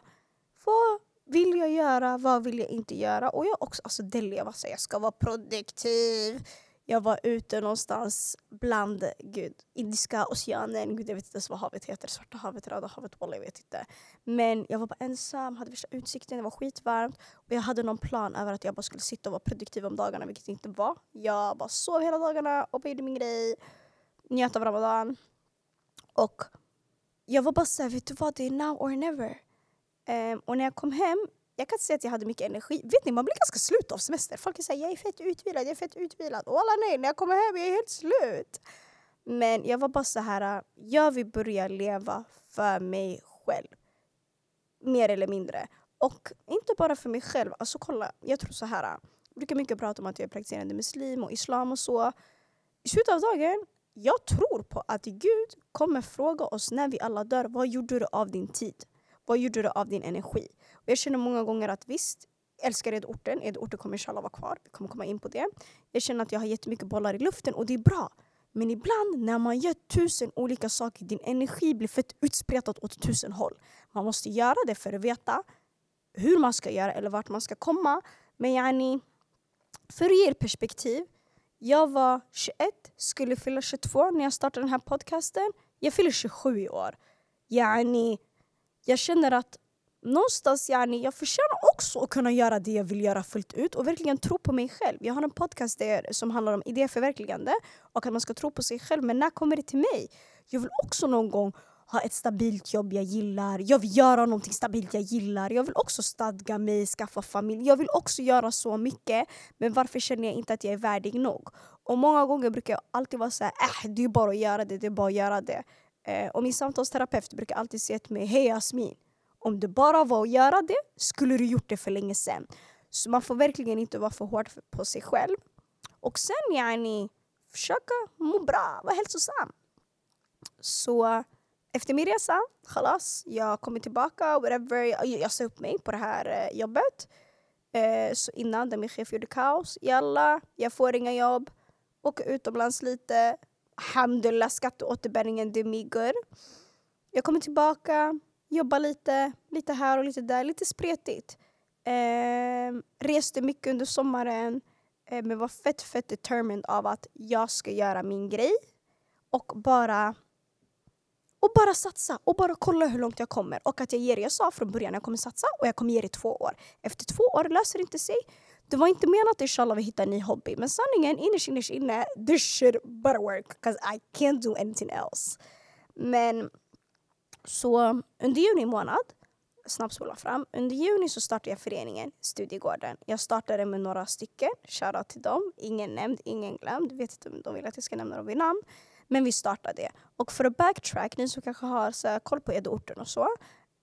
vad 0.65 0.99
vill 1.25 1.57
jag 1.57 1.71
göra? 1.71 2.17
Vad 2.17 2.43
vill 2.43 2.59
jag 2.59 2.69
inte 2.69 2.95
göra? 2.95 3.29
Och 3.29 3.45
jag 3.45 3.63
också, 3.63 3.81
alltså 3.83 4.03
Delhi, 4.03 4.41
var 4.41 4.51
så 4.51 4.67
jag 4.67 4.79
ska 4.79 4.99
vara 4.99 5.11
produktiv. 5.11 6.47
Jag 6.85 7.01
var 7.01 7.19
ute 7.23 7.61
någonstans 7.61 8.37
bland 8.49 9.03
gud, 9.19 9.53
Indiska 9.73 10.25
oceanen, 10.25 10.95
gud 10.95 11.09
jag 11.09 11.15
vet 11.15 11.25
inte 11.25 11.35
ens 11.35 11.49
vad 11.49 11.59
havet 11.59 11.85
heter, 11.85 12.07
Svarta 12.07 12.37
havet, 12.37 12.67
Röda 12.67 12.87
havet, 12.87 13.19
Walla. 13.19 13.35
jag 13.35 13.41
vet 13.43 13.59
inte. 13.59 13.85
Men 14.23 14.65
jag 14.69 14.79
var 14.79 14.87
bara 14.87 14.95
ensam, 14.99 15.57
hade 15.57 15.71
värsta 15.71 15.87
utsikten, 15.91 16.37
det 16.37 16.43
var 16.43 16.51
skitvarmt 16.51 17.19
och 17.33 17.51
jag 17.51 17.61
hade 17.61 17.83
någon 17.83 17.97
plan 17.97 18.35
över 18.35 18.53
att 18.53 18.63
jag 18.63 18.75
bara 18.75 18.81
skulle 18.81 19.01
sitta 19.01 19.29
och 19.29 19.31
vara 19.31 19.39
produktiv 19.39 19.85
om 19.85 19.95
dagarna, 19.95 20.25
vilket 20.25 20.47
inte 20.47 20.69
var. 20.69 20.97
Jag 21.11 21.57
bara 21.57 21.69
sov 21.69 22.01
hela 22.01 22.17
dagarna 22.17 22.63
och 22.63 22.85
gjorde 22.85 23.03
min 23.03 23.15
grej, 23.15 23.55
njöt 24.29 24.55
av 24.55 24.65
Ramadan. 24.65 25.15
Och 26.13 26.41
jag 27.25 27.41
var 27.41 27.51
bara 27.51 27.65
såhär, 27.65 27.89
vet 27.89 28.05
du 28.05 28.13
vad, 28.13 28.35
det 28.35 28.43
är 28.43 28.51
now 28.51 28.77
or 28.81 28.89
never. 28.89 29.41
Um, 30.09 30.41
och 30.45 30.57
när 30.57 30.63
jag 30.63 30.75
kom 30.75 30.91
hem 30.91 31.27
jag 31.55 31.67
kan 31.67 31.75
inte 31.75 31.85
säga 31.85 31.95
att 31.95 32.03
jag 32.03 32.11
hade 32.11 32.25
mycket 32.25 32.49
energi. 32.49 32.81
Vet 32.83 33.05
ni, 33.05 33.11
man 33.11 33.25
blir 33.25 33.35
ganska 33.39 33.59
slut 33.59 33.91
av 33.91 33.97
semester. 33.97 34.37
Folk 34.37 34.63
säger 34.63 34.81
jag 34.81 34.91
är 34.91 34.95
fett 34.95 35.21
utvilad, 35.21 35.63
jag 35.63 35.71
är 35.71 35.75
fett 35.75 35.95
utvilad. 35.95 36.47
Och 36.47 36.59
alla 36.59 36.75
nej, 36.87 36.97
när 36.97 37.09
jag 37.09 37.15
kommer 37.15 37.35
hem 37.35 37.57
jag 37.57 37.67
är 37.67 37.71
helt 37.71 37.89
slut. 37.89 38.61
Men 39.23 39.65
jag 39.65 39.77
var 39.77 39.87
bara 39.87 40.03
så 40.03 40.19
här, 40.19 40.63
jag 40.75 41.11
vill 41.11 41.25
börja 41.25 41.67
leva 41.67 42.23
för 42.51 42.79
mig 42.79 43.21
själv. 43.23 43.67
Mer 44.79 45.09
eller 45.09 45.27
mindre. 45.27 45.67
Och 45.97 46.31
inte 46.47 46.73
bara 46.77 46.95
för 46.95 47.09
mig 47.09 47.21
själv. 47.21 47.53
Alltså 47.59 47.79
kolla, 47.79 48.11
jag 48.19 48.39
tror 48.39 48.51
så 48.51 48.65
här. 48.65 48.83
Jag 48.83 48.99
brukar 49.35 49.55
mycket 49.55 49.79
prata 49.79 50.01
om 50.01 50.05
att 50.05 50.19
jag 50.19 50.25
är 50.25 50.29
praktiserande 50.29 50.73
muslim 50.73 51.23
och 51.23 51.31
islam 51.31 51.71
och 51.71 51.79
så. 51.79 52.11
I 52.83 52.89
slutet 52.89 53.13
av 53.13 53.21
dagen, 53.21 53.65
jag 53.93 54.25
tror 54.25 54.63
på 54.63 54.83
att 54.87 55.05
Gud 55.05 55.49
kommer 55.71 56.01
fråga 56.01 56.45
oss 56.45 56.71
när 56.71 56.87
vi 56.87 56.99
alla 56.99 57.23
dör, 57.23 57.45
vad 57.45 57.67
gjorde 57.67 57.99
du 57.99 58.05
av 58.11 58.31
din 58.31 58.47
tid? 58.47 58.83
Vad 59.25 59.37
gjorde 59.37 59.61
du 59.61 59.69
av 59.69 59.87
din 59.87 60.03
energi? 60.03 60.47
Och 60.81 60.89
jag 60.89 60.97
känner 60.97 61.17
många 61.17 61.43
gånger 61.43 61.69
att 61.69 61.87
visst, 61.87 62.27
jag 62.57 62.67
älskar 62.67 62.93
Edorten. 62.93 63.41
Edorten 63.43 63.79
kommer 63.79 63.95
inshallah 63.95 64.21
vara 64.21 64.31
kvar. 64.31 64.57
Vi 64.63 64.69
kommer 64.69 64.89
komma 64.89 65.05
in 65.05 65.19
på 65.19 65.27
det. 65.27 65.49
Jag 65.91 66.01
känner 66.01 66.23
att 66.23 66.31
jag 66.31 66.39
har 66.39 66.47
jättemycket 66.47 66.87
bollar 66.87 67.13
i 67.13 67.19
luften 67.19 67.53
och 67.53 67.65
det 67.65 67.73
är 67.73 67.77
bra. 67.77 68.09
Men 68.51 68.71
ibland 68.71 69.19
när 69.19 69.37
man 69.37 69.59
gör 69.59 69.73
tusen 69.73 70.31
olika 70.35 70.69
saker, 70.69 71.05
din 71.05 71.19
energi 71.23 71.73
blir 71.73 71.87
fett 71.87 72.15
utspretad 72.21 72.79
åt 72.81 73.01
tusen 73.01 73.31
håll. 73.31 73.53
Man 73.91 74.05
måste 74.05 74.29
göra 74.29 74.55
det 74.67 74.75
för 74.75 74.93
att 74.93 75.01
veta 75.01 75.43
hur 76.13 76.37
man 76.37 76.53
ska 76.53 76.71
göra 76.71 76.93
eller 76.93 77.09
vart 77.09 77.29
man 77.29 77.41
ska 77.41 77.55
komma. 77.55 78.01
Men 78.37 78.53
yani, 78.53 78.99
för 79.89 80.05
att 80.05 80.11
ge 80.11 80.29
er 80.29 80.33
perspektiv. 80.33 81.05
Jag 81.59 81.91
var 81.91 82.21
21, 82.31 82.55
skulle 82.97 83.35
fylla 83.35 83.61
22 83.61 84.11
när 84.11 84.23
jag 84.23 84.33
startade 84.33 84.63
den 84.63 84.69
här 84.69 84.79
podcasten. 84.79 85.51
Jag 85.79 85.93
fyller 85.93 86.11
27 86.11 86.59
i 86.59 86.69
år. 86.69 86.97
Yani, 87.47 88.17
jag 88.85 88.99
känner 88.99 89.31
att 89.31 89.57
någonstans 90.01 90.69
yani, 90.69 91.03
jag 91.03 91.13
förtjänar 91.13 91.57
också 91.73 91.99
att 91.99 92.09
kunna 92.09 92.31
göra 92.31 92.59
det 92.59 92.71
jag 92.71 92.83
vill 92.83 93.01
göra 93.01 93.23
fullt 93.23 93.53
ut 93.53 93.75
och 93.75 93.87
verkligen 93.87 94.17
tro 94.17 94.37
på 94.37 94.53
mig 94.53 94.69
själv. 94.69 94.97
Jag 95.01 95.13
har 95.13 95.21
en 95.21 95.31
podcast 95.31 95.79
där 95.79 96.07
som 96.11 96.31
handlar 96.31 96.53
om 96.53 96.61
idéförverkligande 96.65 97.53
och 97.93 98.05
att 98.05 98.13
man 98.13 98.21
ska 98.21 98.33
tro 98.33 98.51
på 98.51 98.63
sig 98.63 98.79
själv. 98.79 99.03
Men 99.03 99.19
när 99.19 99.29
kommer 99.29 99.55
det 99.55 99.63
till 99.63 99.77
mig? 99.77 100.09
Jag 100.49 100.59
vill 100.59 100.69
också 100.83 101.07
någon 101.07 101.29
gång 101.29 101.53
ha 101.91 101.99
ett 101.99 102.13
stabilt 102.13 102.73
jobb 102.73 102.93
jag 102.93 103.03
gillar. 103.03 103.61
Jag 103.63 103.79
vill 103.79 103.97
göra 103.97 104.25
någonting 104.25 104.53
stabilt 104.53 104.93
jag 104.93 105.03
gillar. 105.03 105.49
Jag 105.49 105.63
vill 105.63 105.75
också 105.75 106.03
stadga 106.03 106.57
mig, 106.57 106.85
skaffa 106.85 107.21
familj. 107.21 107.67
Jag 107.67 107.77
vill 107.77 107.87
också 107.93 108.21
göra 108.21 108.51
så 108.51 108.77
mycket. 108.77 109.27
Men 109.57 109.73
varför 109.73 109.99
känner 109.99 110.27
jag 110.27 110.37
inte 110.37 110.53
att 110.53 110.63
jag 110.63 110.73
är 110.73 110.77
värdig 110.77 111.13
nog? 111.13 111.49
Och 111.83 111.97
många 111.97 112.25
gånger 112.25 112.49
brukar 112.49 112.73
jag 112.73 112.81
alltid 112.91 113.19
vara 113.19 113.31
så 113.31 113.43
här, 113.43 113.53
äh, 113.85 113.91
det 113.91 114.03
är 114.03 114.07
bara 114.07 114.31
att 114.31 114.37
göra 114.37 114.65
det, 114.65 114.77
det 114.77 114.87
är 114.87 114.91
bara 114.91 115.07
att 115.07 115.13
göra 115.13 115.41
det. 115.41 115.63
Eh, 116.03 116.29
och 116.29 116.43
min 116.43 116.53
samtalsterapeut 116.53 117.33
brukar 117.33 117.55
alltid 117.55 117.81
säga 117.81 117.99
till 117.99 118.13
mig, 118.13 118.25
hej 118.25 118.47
Jasmin, 118.47 118.95
om 119.41 119.59
det 119.59 119.67
bara 119.67 120.03
var 120.03 120.21
att 120.21 120.29
göra 120.29 120.61
det 120.61 120.81
skulle 120.95 121.37
du 121.37 121.45
gjort 121.45 121.69
det 121.69 121.77
för 121.77 121.91
länge 121.91 122.15
sedan. 122.15 122.47
Så 122.89 123.09
man 123.09 123.21
får 123.21 123.35
verkligen 123.35 123.79
inte 123.79 123.99
vara 123.99 124.11
för 124.11 124.25
hård 124.25 124.49
på 124.69 124.85
sig 124.85 125.01
själv. 125.01 125.37
Och 125.99 126.19
sen 126.19 126.55
yani, 126.55 127.09
försöka 127.51 127.93
må 128.17 128.39
bra, 128.39 128.81
vara 128.83 128.95
hälsosam. 128.95 129.51
Så 130.59 131.23
efter 131.73 131.93
min 131.93 132.05
resa, 132.05 132.41
khalas, 132.67 133.23
jag 133.25 133.61
kommer 133.61 133.79
tillbaka, 133.79 134.39
whatever. 134.39 134.83
Jag, 134.83 135.05
jag 135.05 135.31
sa 135.31 135.43
upp 135.43 135.59
mig 135.59 135.77
på 135.83 135.91
det 135.91 135.97
här 135.97 136.25
eh, 136.25 136.59
jobbet. 136.59 137.07
Eh, 137.73 138.13
så 138.13 138.31
innan, 138.31 138.69
där 138.69 138.77
min 138.77 138.89
chef 138.89 139.13
gjorde 139.13 139.27
kaos. 139.27 139.77
Jalla, 139.81 140.41
jag 140.55 140.73
får 140.73 140.95
inga 140.95 141.13
jobb. 141.13 141.49
Åker 142.01 142.29
utomlands 142.29 142.81
lite. 142.81 143.37
Alhamdulillah, 143.75 144.49
skatteåterbäringen 144.49 145.51
demigur. 145.51 146.13
Jag 147.11 147.23
kommer 147.23 147.39
tillbaka, 147.39 148.19
Jobba 148.53 148.79
lite, 148.79 149.31
lite 149.49 149.73
här 149.73 149.97
och 149.97 150.03
lite 150.03 150.21
där, 150.21 150.43
lite 150.43 150.65
spretigt. 150.65 151.37
Eh, 151.83 152.73
reste 152.99 153.41
mycket 153.41 153.71
under 153.71 153.85
sommaren, 153.85 154.61
eh, 155.05 155.23
men 155.23 155.37
var 155.37 155.47
fett 155.47 155.81
fett 155.81 156.07
determined 156.07 156.65
av 156.67 156.87
att 156.87 157.07
jag 157.13 157.49
ska 157.49 157.71
göra 157.71 158.03
min 158.03 158.29
grej 158.29 158.51
och 159.29 159.51
bara 159.55 160.15
och 161.39 161.51
bara 161.55 161.73
satsa 161.73 162.19
och 162.23 162.35
bara 162.35 162.55
kolla 162.55 162.87
hur 162.87 162.99
långt 162.99 163.19
jag 163.19 163.29
kommer. 163.29 163.59
Och 163.63 163.81
att 163.81 163.93
jag 163.93 164.01
ger, 164.01 164.17
jag 164.17 164.31
sa 164.31 164.51
från 164.51 164.71
början 164.71 164.93
jag 164.93 165.03
kommer 165.03 165.17
satsa 165.17 165.47
och 165.59 165.67
jag 165.67 165.75
kommer 165.75 165.93
ge 165.93 166.01
det 166.01 166.05
i 166.05 166.09
två 166.09 166.35
år. 166.35 166.55
Efter 166.81 167.05
två 167.05 167.23
år 167.23 167.43
löser 167.43 167.79
det 167.79 167.81
inte 167.81 167.99
sig. 167.99 168.17
Det 168.67 168.77
var 168.77 168.87
inte 168.87 169.07
menat 169.07 169.41
inshallah 169.41 169.75
vi 169.75 169.83
hittar 169.83 170.03
en 170.03 170.09
ny 170.09 170.21
hobby. 170.21 170.55
Men 170.57 170.69
sanningen 170.69 171.19
innerst 171.19 171.47
innerst 171.47 171.69
inne, 171.69 172.05
this 172.27 172.41
should 172.41 172.77
better 172.83 173.19
work 173.19 173.47
because 173.47 173.79
I 173.95 173.99
can't 174.17 174.41
do 174.41 174.55
anything 174.55 174.89
else. 174.89 175.39
Men 175.95 176.49
så 177.43 178.01
under 178.23 178.41
juni 178.41 178.65
månad, 178.65 179.05
snabbspola 179.65 180.15
fram, 180.15 180.45
under 180.53 180.75
juni 180.75 181.09
så 181.09 181.21
startade 181.21 181.49
jag 181.49 181.59
föreningen 181.59 182.11
Studiegården. 182.21 182.97
Jag 183.05 183.19
startade 183.19 183.65
med 183.65 183.81
några 183.81 184.05
stycken, 184.05 184.49
shoutout 184.67 185.07
till 185.07 185.21
dem. 185.21 185.51
Ingen 185.57 185.95
nämnd, 185.95 186.21
ingen 186.25 186.57
glömd. 186.57 186.91
Vet 186.91 187.13
inte 187.13 187.29
om 187.29 187.41
de 187.41 187.53
vill 187.53 187.65
att 187.65 187.77
jag 187.77 187.83
ska 187.83 187.95
nämna 187.95 188.17
dem 188.17 188.25
vid 188.25 188.37
namn. 188.37 188.61
Men 189.07 189.23
vi 189.23 189.31
startade. 189.31 189.91
Och 190.17 190.31
för 190.31 190.45
att 190.45 190.57
backtrack, 190.57 191.17
ni 191.17 191.29
som 191.29 191.41
kanske 191.41 191.65
har 191.65 191.91
så 191.91 192.19
koll 192.23 192.41
på 192.41 192.53
Edoorten 192.53 192.99
och 192.99 193.07
så. 193.07 193.27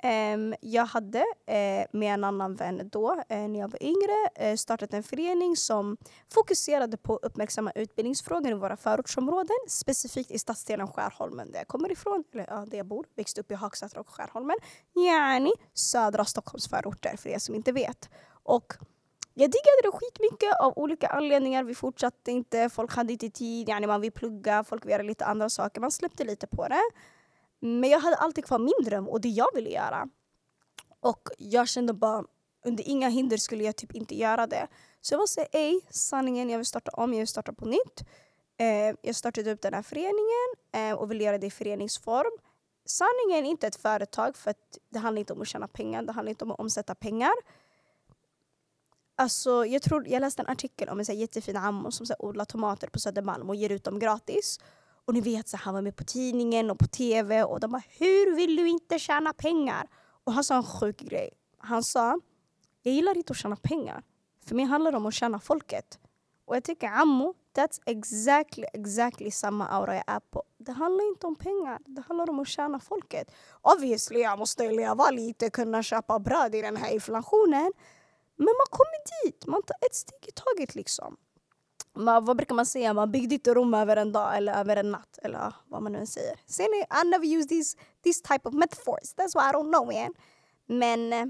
Um, 0.05 0.55
jag 0.61 0.87
hade 0.87 1.19
uh, 1.19 1.87
med 1.93 2.15
en 2.15 2.25
annan 2.25 2.55
vän 2.55 2.89
då, 2.93 3.13
uh, 3.13 3.25
när 3.29 3.59
jag 3.59 3.69
var 3.69 3.83
yngre, 3.83 4.51
uh, 4.51 4.57
startat 4.57 4.95
en 4.95 5.03
förening 5.03 5.57
som 5.57 5.97
fokuserade 6.35 6.97
på 6.97 7.17
att 7.17 7.25
uppmärksamma 7.25 7.73
utbildningsfrågor 7.75 8.51
i 8.51 8.55
våra 8.55 8.77
förortsområden. 8.77 9.57
Specifikt 9.69 10.31
i 10.31 10.39
stadsdelen 10.39 10.89
Skärholmen 10.89 11.53
där 11.53 11.59
jag 11.59 11.69
kommer 11.69 11.93
ifrån, 11.93 12.25
eller 12.33 12.47
ja, 12.49 12.67
där 12.67 12.77
jag 12.77 12.87
bor. 12.87 13.07
Växte 13.17 13.41
upp 13.41 13.51
i 13.51 13.55
Hagsätra 13.55 14.01
och 14.01 14.09
Skärholmen. 14.09 14.57
Yani 14.97 15.53
södra 15.75 16.25
Stockholms 16.25 16.69
förorter 16.69 17.17
för 17.17 17.29
er 17.29 17.39
som 17.39 17.55
inte 17.55 17.73
vet. 17.73 18.11
Och 18.43 18.75
jag 19.35 19.51
diggade 19.51 19.83
det 19.83 19.91
skitmycket 19.93 20.61
av 20.61 20.73
olika 20.77 21.07
anledningar. 21.07 21.65
Vi 21.65 21.75
fortsatte 21.75 22.31
inte, 22.31 22.69
folk 22.69 22.95
hade 22.95 23.13
inte 23.13 23.31
tid, 23.31 23.69
yani 23.69 23.87
man 23.87 24.01
vill 24.01 24.13
plugga, 24.13 24.65
folk 24.65 24.85
vill 24.85 24.93
göra 24.93 25.03
lite 25.03 25.25
andra 25.25 25.49
saker. 25.49 25.81
Man 25.81 25.91
släppte 25.91 26.25
lite 26.25 26.47
på 26.47 26.69
det. 26.69 26.83
Men 27.61 27.91
jag 27.91 28.01
hade 28.01 28.17
alltid 28.17 28.45
kvar 28.45 28.59
min 28.59 28.85
dröm 28.85 29.09
och 29.09 29.21
det 29.21 29.29
jag 29.29 29.55
ville 29.55 29.71
göra. 29.71 30.09
Och 31.01 31.29
jag 31.39 31.69
kände 31.69 31.93
bara, 31.93 32.25
under 32.65 32.89
inga 32.89 33.09
hinder 33.09 33.37
skulle 33.37 33.65
jag 33.65 33.77
typ 33.77 33.95
inte 33.95 34.15
göra 34.15 34.47
det. 34.47 34.69
Så 35.01 35.15
jag 35.15 35.19
var 35.19 35.27
så 35.27 35.45
ej, 35.53 35.81
sanningen, 35.91 36.51
jag 36.51 36.59
vill 36.59 36.67
starta 36.67 36.91
om, 36.91 37.13
jag 37.13 37.19
vill 37.19 37.29
starta 37.29 37.53
på 37.53 37.65
nytt. 37.65 38.05
Eh, 38.59 38.97
jag 39.03 39.15
startade 39.15 39.53
upp 39.53 39.63
den 39.63 39.75
här 39.75 39.83
föreningen 39.83 40.49
eh, 40.73 40.93
och 40.93 41.11
vill 41.11 41.21
göra 41.21 41.39
det 41.39 41.47
i 41.47 41.51
föreningsform. 41.51 42.39
Sanningen 42.85 43.47
är 43.47 43.51
inte 43.51 43.67
ett 43.67 43.77
företag 43.77 44.37
för 44.37 44.55
det 44.91 44.99
handlar 44.99 45.21
inte 45.21 45.33
om 45.33 45.43
att 45.43 45.49
tjäna 45.49 45.69
pengar, 45.69 46.03
det 46.03 46.13
handlar 46.13 46.31
inte 46.31 46.45
om 46.45 46.51
att 46.51 46.61
omsätta 46.61 46.95
pengar. 46.95 47.33
Alltså, 49.17 49.67
jag, 49.67 49.83
tror, 49.83 50.09
jag 50.09 50.21
läste 50.21 50.43
en 50.43 50.49
artikel 50.49 50.89
om 50.89 50.99
en 50.99 51.05
så 51.05 51.13
här 51.13 51.19
jättefin 51.19 51.57
ammo 51.57 51.91
som 51.91 52.07
så 52.07 52.13
här, 52.13 52.25
odlar 52.25 52.45
tomater 52.45 52.89
på 52.89 52.99
Södermalm 52.99 53.49
och 53.49 53.57
ger 53.57 53.73
ut 53.73 53.85
dem 53.85 53.99
gratis. 53.99 54.61
Och 55.09 55.15
ni 55.15 55.21
vet, 55.21 55.49
så 55.49 55.57
han 55.57 55.75
var 55.75 55.83
med 55.83 55.97
på 55.97 56.05
tidningen 56.05 56.71
och 56.71 56.79
på 56.79 56.87
tv 56.87 57.43
och 57.43 57.61
de 57.61 57.71
bara 57.71 57.83
“Hur 57.99 58.37
vill 58.37 58.57
du 58.57 58.69
inte 58.69 58.99
tjäna 58.99 59.33
pengar?” 59.33 59.89
Och 60.25 60.33
han 60.33 60.45
sa 60.45 60.57
en 60.57 60.65
sjuk 60.65 61.01
grej. 61.01 61.31
Han 61.59 61.85
sa 61.85 62.21
“Jag 62.83 62.95
gillar 62.95 63.17
inte 63.17 63.31
att 63.31 63.37
tjäna 63.37 63.57
pengar. 63.57 64.03
För 64.47 64.55
mig 64.55 64.65
handlar 64.65 64.91
det 64.91 64.97
om 64.97 65.07
att 65.07 65.15
tjäna 65.15 65.41
folket.” 65.41 65.99
Och 66.45 66.57
jag 66.57 66.65
tycker 66.65 66.87
ammo, 66.89 67.35
that's 67.57 67.81
exactly, 67.87 68.65
exactly 68.73 69.31
samma 69.31 69.69
aura 69.69 69.95
jag 69.95 70.05
är 70.07 70.21
på. 70.21 70.43
Det 70.59 70.73
handlar 70.73 71.09
inte 71.09 71.27
om 71.27 71.37
pengar, 71.37 71.79
det 71.87 72.03
handlar 72.09 72.31
om 72.31 72.41
att 72.41 72.49
tjäna 72.49 72.81
folket. 72.81 73.31
Obviously, 73.63 74.21
jag 74.21 74.39
måste 74.39 74.71
leva 74.73 75.11
lite, 75.11 75.51
kunna 75.51 75.83
köpa 75.83 76.19
bröd 76.19 76.55
i 76.55 76.63
den 76.63 76.77
här 76.77 76.91
inflationen. 76.91 77.73
Men 78.37 78.55
man 78.61 78.67
kommer 78.71 79.25
dit, 79.25 79.47
man 79.47 79.63
tar 79.63 79.77
ett 79.87 79.95
steg 79.95 80.29
i 80.29 80.33
taget 80.33 80.75
liksom. 80.75 81.17
Man, 81.99 82.25
vad 82.25 82.37
brukar 82.37 82.55
man 82.55 82.67
säga? 82.67 82.95
Man 82.95 83.13
byggde 83.13 83.35
inte 83.35 83.55
Rom 83.55 83.75
över 83.75 83.97
en 83.97 84.13
dag 84.13 84.37
eller 84.37 84.61
över 84.61 84.77
en 84.77 84.91
natt. 84.91 85.19
Eller 85.23 85.55
vad 85.69 85.83
man 85.83 85.93
nu 85.93 86.07
säger. 86.07 86.41
Ser 86.47 86.69
ni? 86.71 86.79
I 86.79 87.11
never 87.11 87.39
use 87.39 87.49
these, 87.49 87.79
these 88.05 88.23
type 88.23 88.49
of 88.49 88.55
metaphors. 88.55 89.15
That's 89.17 89.35
why 89.35 89.51
I 89.51 89.53
don't 89.53 89.73
know 89.73 89.87
man. 89.87 90.15
Men 90.67 91.13
eh, 91.13 91.27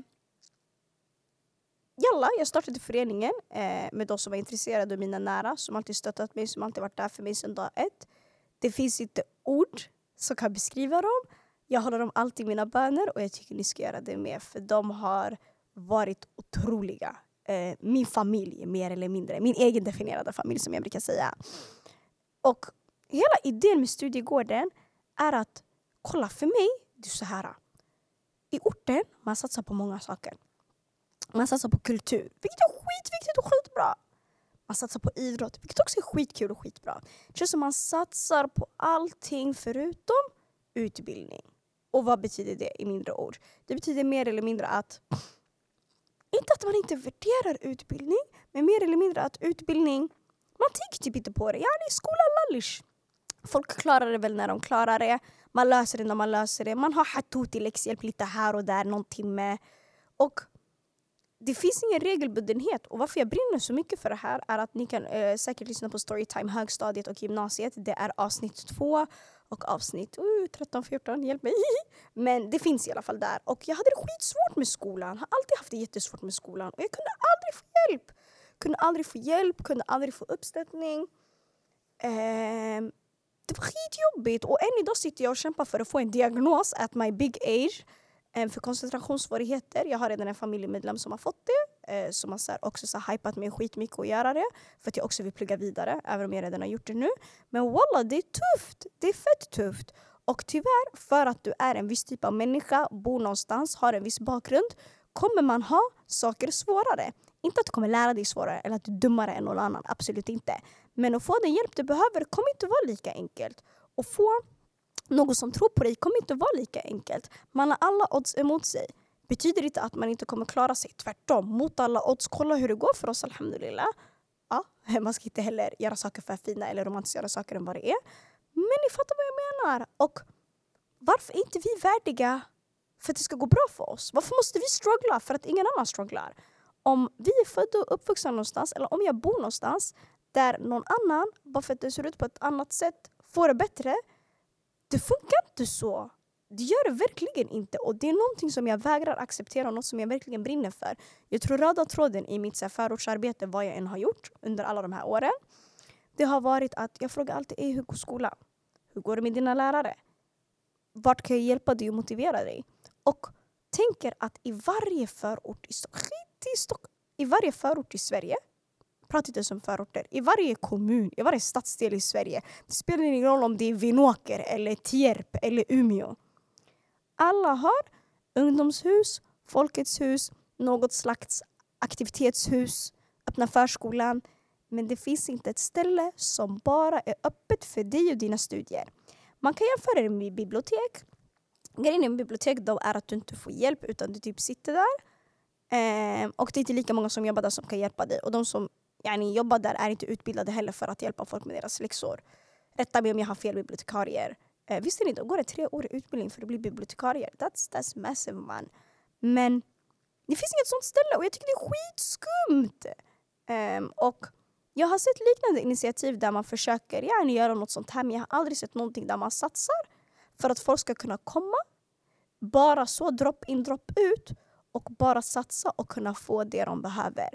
Jalla, 2.01 2.29
jag 2.39 2.47
startade 2.47 2.81
föreningen 2.81 3.33
eh, 3.51 3.89
med 3.93 4.07
de 4.07 4.19
som 4.19 4.31
var 4.31 4.37
intresserade 4.37 4.95
och 4.95 4.99
mina 4.99 5.19
nära 5.19 5.57
som 5.57 5.77
alltid 5.77 5.97
stöttat 5.97 6.35
mig, 6.35 6.47
som 6.47 6.63
alltid 6.63 6.81
varit 6.81 6.97
där 6.97 7.09
för 7.09 7.23
mig 7.23 7.35
sedan 7.35 7.55
dag 7.55 7.71
ett. 7.75 8.07
Det 8.59 8.71
finns 8.71 9.01
inte 9.01 9.23
ord 9.45 9.83
som 10.17 10.37
kan 10.37 10.53
beskriva 10.53 11.03
dem. 11.03 11.21
Jag 11.67 11.81
håller 11.81 11.99
dem 11.99 12.11
alltid 12.15 12.47
i 12.47 12.49
mina 12.49 12.67
böner 12.67 13.15
och 13.15 13.23
jag 13.23 13.33
tycker 13.33 13.55
ni 13.55 13.65
ska 13.65 13.83
göra 13.83 14.01
det 14.01 14.17
med 14.17 14.43
för 14.43 14.61
de 14.61 14.91
har 14.91 15.37
varit 15.75 16.29
otroliga. 16.37 17.17
Eh, 17.49 17.77
min 17.81 18.07
familj 18.07 18.67
mer 18.67 18.91
eller 18.91 19.09
mindre. 19.09 19.41
Min 19.41 19.55
egen 19.55 19.85
definierade 19.85 20.33
familj 20.33 20.59
som 20.61 20.75
jag 20.75 20.83
brukar 20.83 21.01
säga. 21.01 21.35
Och 22.41 22.67
hela 23.09 23.37
idén 23.45 23.81
med 23.81 23.91
Studiegården 23.91 24.71
är 25.21 25.33
att 25.33 25.63
kolla 26.03 26.29
för 26.29 26.47
mig, 26.47 26.69
det 26.95 27.07
är 27.09 27.11
så 27.11 27.25
här. 27.25 27.55
I 28.51 28.59
orten, 28.59 29.05
man 29.23 29.37
satsar 29.37 29.63
på 29.63 29.75
många 29.75 30.01
saker. 30.01 30.37
Man 31.33 31.47
satsar 31.47 31.69
på 31.69 31.79
kultur, 31.79 32.23
vilket 32.23 32.61
är 32.61 32.69
skitviktigt 32.69 33.39
och 33.39 33.45
skitbra. 33.45 33.95
Man 34.67 34.75
satsar 34.75 35.01
på 35.01 35.11
idrott, 35.17 35.59
vilket 35.63 35.81
också 35.81 35.99
är 35.99 36.03
skitkul 36.03 36.51
och 36.51 36.59
skitbra. 36.59 37.01
Det 37.29 37.39
känns 37.39 37.51
som 37.51 37.61
man 37.61 37.73
satsar 37.73 38.47
på 38.47 38.67
allting 38.77 39.55
förutom 39.55 40.23
utbildning. 40.75 41.43
Och 41.91 42.05
vad 42.05 42.21
betyder 42.21 42.55
det 42.55 42.83
i 42.83 42.87
mindre 42.87 43.13
ord? 43.13 43.39
Det 43.67 43.75
betyder 43.75 44.05
mer 44.05 44.29
eller 44.29 44.43
mindre 44.43 44.67
att 44.67 45.01
inte 46.31 46.53
att 46.53 46.65
man 46.65 46.75
inte 46.75 46.97
värderar 46.97 47.59
utbildning, 47.61 48.25
men 48.53 48.65
mer 48.65 48.83
eller 48.83 48.97
mindre 48.97 49.23
att 49.23 49.37
utbildning, 49.41 50.01
man 50.59 50.69
tänker 50.73 51.05
typ 51.05 51.17
inte 51.17 51.33
på 51.33 51.53
det. 51.53 51.59
Yani 51.59 51.91
skolan 51.91 52.29
lallish. 52.39 52.83
Folk 53.45 53.81
klarar 53.81 54.13
det 54.13 54.19
väl 54.19 54.37
när 54.37 54.49
de 54.49 54.61
klarar 54.61 54.99
det. 54.99 55.19
Man 55.53 55.69
löser 55.69 55.99
det 55.99 56.05
när 56.05 56.15
man 56.15 56.31
löser 56.31 56.65
det. 56.65 56.75
Man 56.75 56.93
har 56.93 57.05
hattuti 57.05 57.61
läxhjälp 57.61 58.03
lite 58.03 58.25
här 58.25 58.55
och 58.55 58.65
där 58.65 58.85
någon 58.85 59.05
timme. 59.05 59.59
Och 60.17 60.41
det 61.41 61.55
finns 61.55 61.83
ingen 61.83 62.01
regelbundenhet. 62.01 62.87
Och 62.87 62.99
varför 62.99 63.21
jag 63.21 63.29
brinner 63.29 63.59
så 63.59 63.73
mycket 63.73 64.01
för 64.01 64.09
det 64.09 64.17
här 64.17 64.41
är 64.49 64.59
att 64.59 64.75
ni 64.75 64.87
kan 64.87 65.05
äh, 65.05 65.37
säkert 65.37 65.69
lyssna 65.69 65.89
på 65.89 65.99
Storytime 65.99 66.53
högstadiet 66.53 67.07
och 67.07 67.23
gymnasiet. 67.23 67.73
Det 67.77 67.93
är 67.93 68.13
avsnitt 68.17 68.67
två 68.67 69.07
och 69.49 69.69
avsnitt 69.69 70.19
uh, 70.19 70.47
13, 70.53 70.85
14, 70.85 71.23
hjälp 71.23 71.43
mig. 71.43 71.53
Men 72.15 72.51
det 72.51 72.59
finns 72.59 72.89
i 72.89 72.93
alla 72.93 73.03
fall 73.03 73.21
där. 73.21 73.39
Och 73.45 73.69
jag 73.69 73.77
hade 73.77 73.91
det 73.91 73.97
skitsvårt 73.97 74.57
med 74.57 74.69
skolan. 74.69 75.19
Har 75.19 75.29
alltid 75.31 75.59
haft 75.59 75.71
det 75.71 75.77
jättesvårt 75.77 76.23
med 76.23 76.35
skolan. 76.35 76.73
Och 76.77 76.83
jag 76.83 76.91
kunde 76.91 77.11
aldrig 77.11 77.55
få 77.55 77.67
hjälp. 77.91 78.13
Kunde 78.59 78.79
aldrig 78.79 79.07
få 79.07 79.19
hjälp, 79.19 79.63
kunde 79.63 79.85
aldrig 79.87 80.15
få 80.15 80.25
uppstöttning. 80.29 81.01
Um, 82.05 82.93
det 83.47 83.59
var 83.59 83.65
skitjobbigt. 83.65 84.45
Och 84.45 84.63
än 84.63 84.83
idag 84.83 84.97
sitter 84.97 85.25
jag 85.25 85.31
och 85.31 85.37
kämpar 85.37 85.65
för 85.65 85.81
att 85.81 85.89
få 85.89 85.99
en 85.99 86.11
diagnos 86.11 86.73
at 86.73 86.95
my 86.95 87.13
big 87.13 87.39
age 87.47 87.85
Um, 88.37 88.51
för 88.51 88.61
koncentrationssvårigheter. 88.61 89.85
Jag 89.85 89.99
har 89.99 90.09
redan 90.09 90.29
en 90.29 90.35
familjemedlem 90.35 90.99
som 90.99 91.13
har 91.13 91.19
fått 91.19 91.47
det 91.47 91.78
eh, 91.89 92.11
som 92.11 92.31
har 92.31 92.39
så 92.39 92.53
här, 92.53 92.65
också 92.65 92.87
så 92.87 92.99
här, 92.99 93.13
hypat 93.13 93.37
mig 93.37 93.51
skitmycket 93.51 93.99
att 93.99 94.09
göra 94.09 94.35
det. 94.35 94.47
För 94.81 94.91
att 94.91 94.97
jag 94.97 95.05
också 95.05 95.23
vill 95.23 95.33
plugga 95.33 95.57
vidare, 95.57 96.01
även 96.05 96.27
om 96.27 96.33
jag 96.33 96.43
redan 96.43 96.61
har 96.61 96.69
gjort 96.69 96.87
det 96.87 96.95
nu. 96.95 97.09
Men 97.51 97.65
walla, 97.65 98.05
det 98.05 98.17
är 98.17 98.23
tufft! 98.23 98.87
Det 98.99 99.09
är 99.09 99.13
fett 99.13 99.51
tufft. 99.51 99.95
Och 100.25 100.47
tyvärr, 100.47 100.97
för 100.97 101.27
att 101.27 101.45
du 101.45 101.53
är 101.59 101.75
en 101.75 101.89
viss 101.89 102.05
typ 102.05 102.25
av 102.25 102.33
människa, 102.33 102.89
bor 102.91 103.19
någonstans, 103.19 103.77
har 103.77 103.93
en 103.93 104.03
viss 104.03 104.21
bakgrund, 104.21 104.71
kommer 105.13 105.43
man 105.43 105.63
ha 105.63 105.81
saker 106.07 106.51
svårare. 106.51 107.13
Inte 107.43 107.61
att 107.61 107.67
du 107.67 107.71
kommer 107.71 107.89
lära 107.89 108.15
dig 108.15 108.25
svårare 108.25 108.61
eller 108.61 108.77
att 108.77 108.85
du 108.85 108.93
är 108.93 108.97
dummare 108.97 109.33
än 109.33 109.45
någon 109.45 109.59
annan, 109.59 109.83
absolut 109.85 110.29
inte. 110.29 110.61
Men 110.95 111.15
att 111.15 111.23
få 111.23 111.39
den 111.43 111.55
hjälp 111.55 111.77
du 111.77 111.83
behöver 111.83 112.25
kommer 112.25 112.51
inte 112.55 112.67
vara 112.67 112.87
lika 112.87 113.13
enkelt. 113.13 113.65
Att 113.97 114.09
få 114.09 114.41
någon 115.09 115.35
som 115.35 115.53
tror 115.53 115.69
på 115.69 115.85
dig 115.85 115.95
kommer 115.95 116.17
inte 116.17 116.35
vara 116.35 116.51
lika 116.57 116.81
enkelt. 116.81 117.31
Man 117.53 117.69
har 117.71 117.79
alla 117.81 118.07
odds 118.11 118.37
emot 118.37 118.65
sig. 118.65 118.87
Betyder 119.29 119.63
inte 119.63 119.81
att 119.81 119.95
man 119.95 120.09
inte 120.09 120.27
kommer 120.27 120.47
klara 120.47 120.75
sig. 120.75 120.91
Tvärtom, 120.97 121.47
mot 121.47 121.81
alla 121.81 122.11
odds. 122.11 122.29
Kolla 122.29 122.55
hur 122.55 122.69
det 122.69 122.75
går 122.75 122.95
för 122.95 123.09
oss, 123.09 123.25
alhamdulillah. 123.25 123.87
Ja, 124.51 124.65
man 125.01 125.15
ska 125.15 125.25
inte 125.25 125.43
heller 125.43 125.75
göra 125.79 125.97
saker 125.97 126.23
för 126.23 126.37
fina 126.37 126.69
eller 126.69 126.85
romantisera 126.85 127.29
saker 127.29 127.57
än 127.57 127.65
vad 127.65 127.77
det 127.77 127.91
är. 127.91 127.97
Men 128.53 128.79
ni 128.85 128.91
fattar 128.91 129.17
vad 129.17 129.27
jag 129.27 129.39
menar. 129.67 129.87
Och 129.97 130.19
varför 130.99 131.33
är 131.33 131.39
inte 131.39 131.59
vi 131.59 131.71
värdiga 131.83 132.41
för 133.03 133.13
att 133.13 133.17
det 133.17 133.23
ska 133.23 133.37
gå 133.37 133.47
bra 133.47 133.67
för 133.71 133.91
oss? 133.91 134.11
Varför 134.15 134.37
måste 134.37 134.59
vi 134.59 134.65
struggla 134.65 135.21
för 135.21 135.35
att 135.35 135.47
ingen 135.47 135.67
annan 135.77 135.87
strugglar? 135.87 136.35
Om 136.83 137.09
vi 137.17 137.31
är 137.31 137.45
födda 137.45 137.79
och 137.79 137.93
uppvuxna 137.95 138.31
någonstans, 138.31 138.73
eller 138.73 138.95
om 138.95 139.01
jag 139.03 139.15
bor 139.15 139.39
någonstans 139.39 139.95
där 140.33 140.59
någon 140.59 140.83
annan, 140.87 141.33
bara 141.43 141.63
för 141.63 141.75
att 141.75 141.81
det 141.81 141.91
ser 141.91 142.07
ut 142.07 142.19
på 142.19 142.25
ett 142.25 142.39
annat 142.41 142.73
sätt, 142.73 143.11
får 143.29 143.49
det 143.49 143.55
bättre. 143.55 143.97
Det 144.91 144.99
funkar 144.99 145.39
inte 145.49 145.67
så. 145.67 146.11
Det 146.51 146.63
gör 146.63 146.91
det 146.91 146.97
verkligen 146.97 147.51
inte. 147.51 147.79
Och 147.79 147.95
det 147.95 148.09
är 148.09 148.13
någonting 148.13 148.51
som 148.51 148.67
jag 148.67 148.79
vägrar 148.79 149.17
acceptera 149.17 149.69
och 149.69 149.75
något 149.75 149.85
som 149.85 150.01
jag 150.01 150.07
verkligen 150.07 150.43
brinner 150.43 150.71
för. 150.71 150.97
Jag 151.29 151.41
tror 151.41 151.59
röda 151.59 151.85
tråden 151.85 152.27
i 152.27 152.39
mitt 152.39 152.63
förortsarbete, 152.71 153.47
vad 153.47 153.67
jag 153.67 153.77
än 153.77 153.87
har 153.87 153.97
gjort 153.97 154.31
under 154.41 154.65
alla 154.65 154.83
de 154.83 154.93
här 154.93 155.07
åren, 155.07 155.33
det 156.17 156.25
har 156.25 156.41
varit 156.41 156.75
att 156.75 156.97
jag 157.01 157.11
frågar 157.11 157.37
alltid 157.37 157.75
hur 157.75 157.83
går 157.83 157.97
skolan? 157.97 158.35
Hur 158.95 159.01
går 159.01 159.17
det 159.17 159.23
med 159.23 159.33
dina 159.33 159.55
lärare? 159.55 159.95
Vart 160.93 161.23
kan 161.23 161.37
jag 161.37 161.45
hjälpa 161.45 161.75
dig 161.75 161.89
och 161.89 161.95
motivera 161.95 162.45
dig? 162.45 162.65
Och 163.03 163.27
tänker 163.71 164.15
att 164.19 164.39
i 164.43 164.53
varje 164.53 165.07
förort 165.07 165.67
i 165.69 165.73
Stockholm, 165.73 166.11
i, 166.55 166.57
Stock 166.57 166.85
i 167.17 167.25
varje 167.25 167.53
förort 167.53 167.95
i 167.95 167.99
Sverige 167.99 168.37
pratar 169.09 169.31
inte 169.31 169.45
som 169.45 169.61
förorter. 169.61 170.07
I 170.11 170.21
varje 170.21 170.55
kommun, 170.55 171.11
i 171.17 171.23
varje 171.23 171.41
stadsdel 171.41 171.95
i 171.95 172.01
Sverige. 172.01 172.43
Det 172.67 172.75
spelar 172.75 173.05
ingen 173.05 173.25
roll 173.25 173.45
om 173.45 173.57
det 173.57 173.65
är 173.65 173.75
Vinåker, 173.75 174.39
eller 174.39 174.75
Tierp 174.75 175.37
eller 175.43 175.65
Umeå. 175.69 176.17
Alla 177.21 177.49
har 177.49 177.81
ungdomshus, 178.35 179.21
Folkets 179.49 180.01
hus, 180.01 180.33
något 180.59 180.93
slags 180.93 181.43
aktivitetshus, 181.79 182.93
öppna 183.27 183.47
förskolan. 183.47 184.23
Men 184.69 184.89
det 184.89 184.97
finns 184.97 185.29
inte 185.29 185.51
ett 185.51 185.59
ställe 185.59 186.13
som 186.17 186.59
bara 186.65 187.01
är 187.01 187.15
öppet 187.25 187.65
för 187.65 187.85
dig 187.85 188.11
och 188.11 188.19
dina 188.19 188.39
studier. 188.39 188.93
Man 189.41 189.55
kan 189.55 189.67
jämföra 189.67 190.03
det 190.03 190.11
med 190.11 190.35
bibliotek. 190.35 191.05
Grejen 191.77 192.01
med 192.01 192.17
bibliotek 192.17 192.59
då 192.59 192.79
är 192.83 192.97
att 192.97 193.09
du 193.09 193.15
inte 193.15 193.37
får 193.37 193.53
hjälp 193.53 193.85
utan 193.85 194.13
du 194.13 194.21
typ 194.21 194.41
sitter 194.41 194.73
där. 194.73 195.09
Eh, 195.71 196.31
och 196.37 196.51
det 196.55 196.59
är 196.59 196.63
inte 196.63 196.73
lika 196.73 196.95
många 196.95 197.09
som 197.09 197.27
jobbar 197.27 197.43
där 197.43 197.51
som 197.51 197.67
kan 197.67 197.79
hjälpa 197.79 198.07
dig. 198.07 198.19
Och 198.19 198.31
de 198.31 198.45
som 198.45 198.69
yani, 199.05 199.33
jobbar 199.33 199.59
där 199.59 199.75
är 199.75 199.91
inte 199.91 200.07
utbildade 200.07 200.53
heller 200.53 200.73
för 200.73 200.89
att 200.89 201.03
hjälpa 201.03 201.27
folk 201.27 201.45
med 201.45 201.57
deras 201.57 201.81
läxor. 201.81 202.21
Rätta 202.77 203.03
mig 203.03 203.11
om 203.11 203.19
jag 203.19 203.27
har 203.27 203.35
fel 203.35 203.55
bibliotekarier. 203.55 204.37
Eh, 204.71 204.83
visste 204.83 205.05
ni, 205.05 205.13
då 205.13 205.25
går 205.25 205.37
det 205.37 205.45
tre 205.45 205.67
år 205.67 205.87
utbildning 205.91 206.31
för 206.31 206.43
att 206.43 206.49
bli 206.49 206.59
bibliotekarier. 206.59 207.31
That's, 207.39 207.73
that's 207.73 207.99
massive 207.99 208.39
man. 208.39 208.69
Men 209.21 209.63
det 210.27 210.37
finns 210.37 210.53
inget 210.59 210.67
sånt 210.67 210.85
ställe 210.85 211.17
och 211.17 211.25
jag 211.25 211.33
tycker 211.33 211.47
det 211.47 211.65
är 211.65 211.71
skitskumt. 211.71 212.87
Um, 213.79 213.93
och 213.97 214.27
jag 214.75 214.87
har 214.87 214.99
sett 214.99 215.21
liknande 215.21 215.61
initiativ 215.61 216.19
där 216.19 216.31
man 216.31 216.45
försöker 216.45 217.03
gärna 217.03 217.31
göra 217.31 217.55
något 217.55 217.71
sånt 217.71 217.91
här 217.91 218.05
men 218.05 218.13
jag 218.13 218.21
har 218.21 218.39
aldrig 218.39 218.57
sett 218.57 218.75
någonting 218.75 219.07
där 219.07 219.17
man 219.17 219.31
satsar 219.31 219.77
för 220.41 220.51
att 220.51 220.59
folk 220.59 220.81
ska 220.81 220.95
kunna 220.95 221.19
komma, 221.25 221.57
bara 222.41 222.87
så 222.87 223.11
drop 223.11 223.45
in 223.47 223.63
drop 223.63 223.93
ut 223.97 224.31
och 224.73 224.83
bara 224.99 225.23
satsa 225.23 225.73
och 225.77 225.89
kunna 225.89 226.15
få 226.15 226.45
det 226.45 226.65
de 226.65 226.83
behöver. 226.83 227.29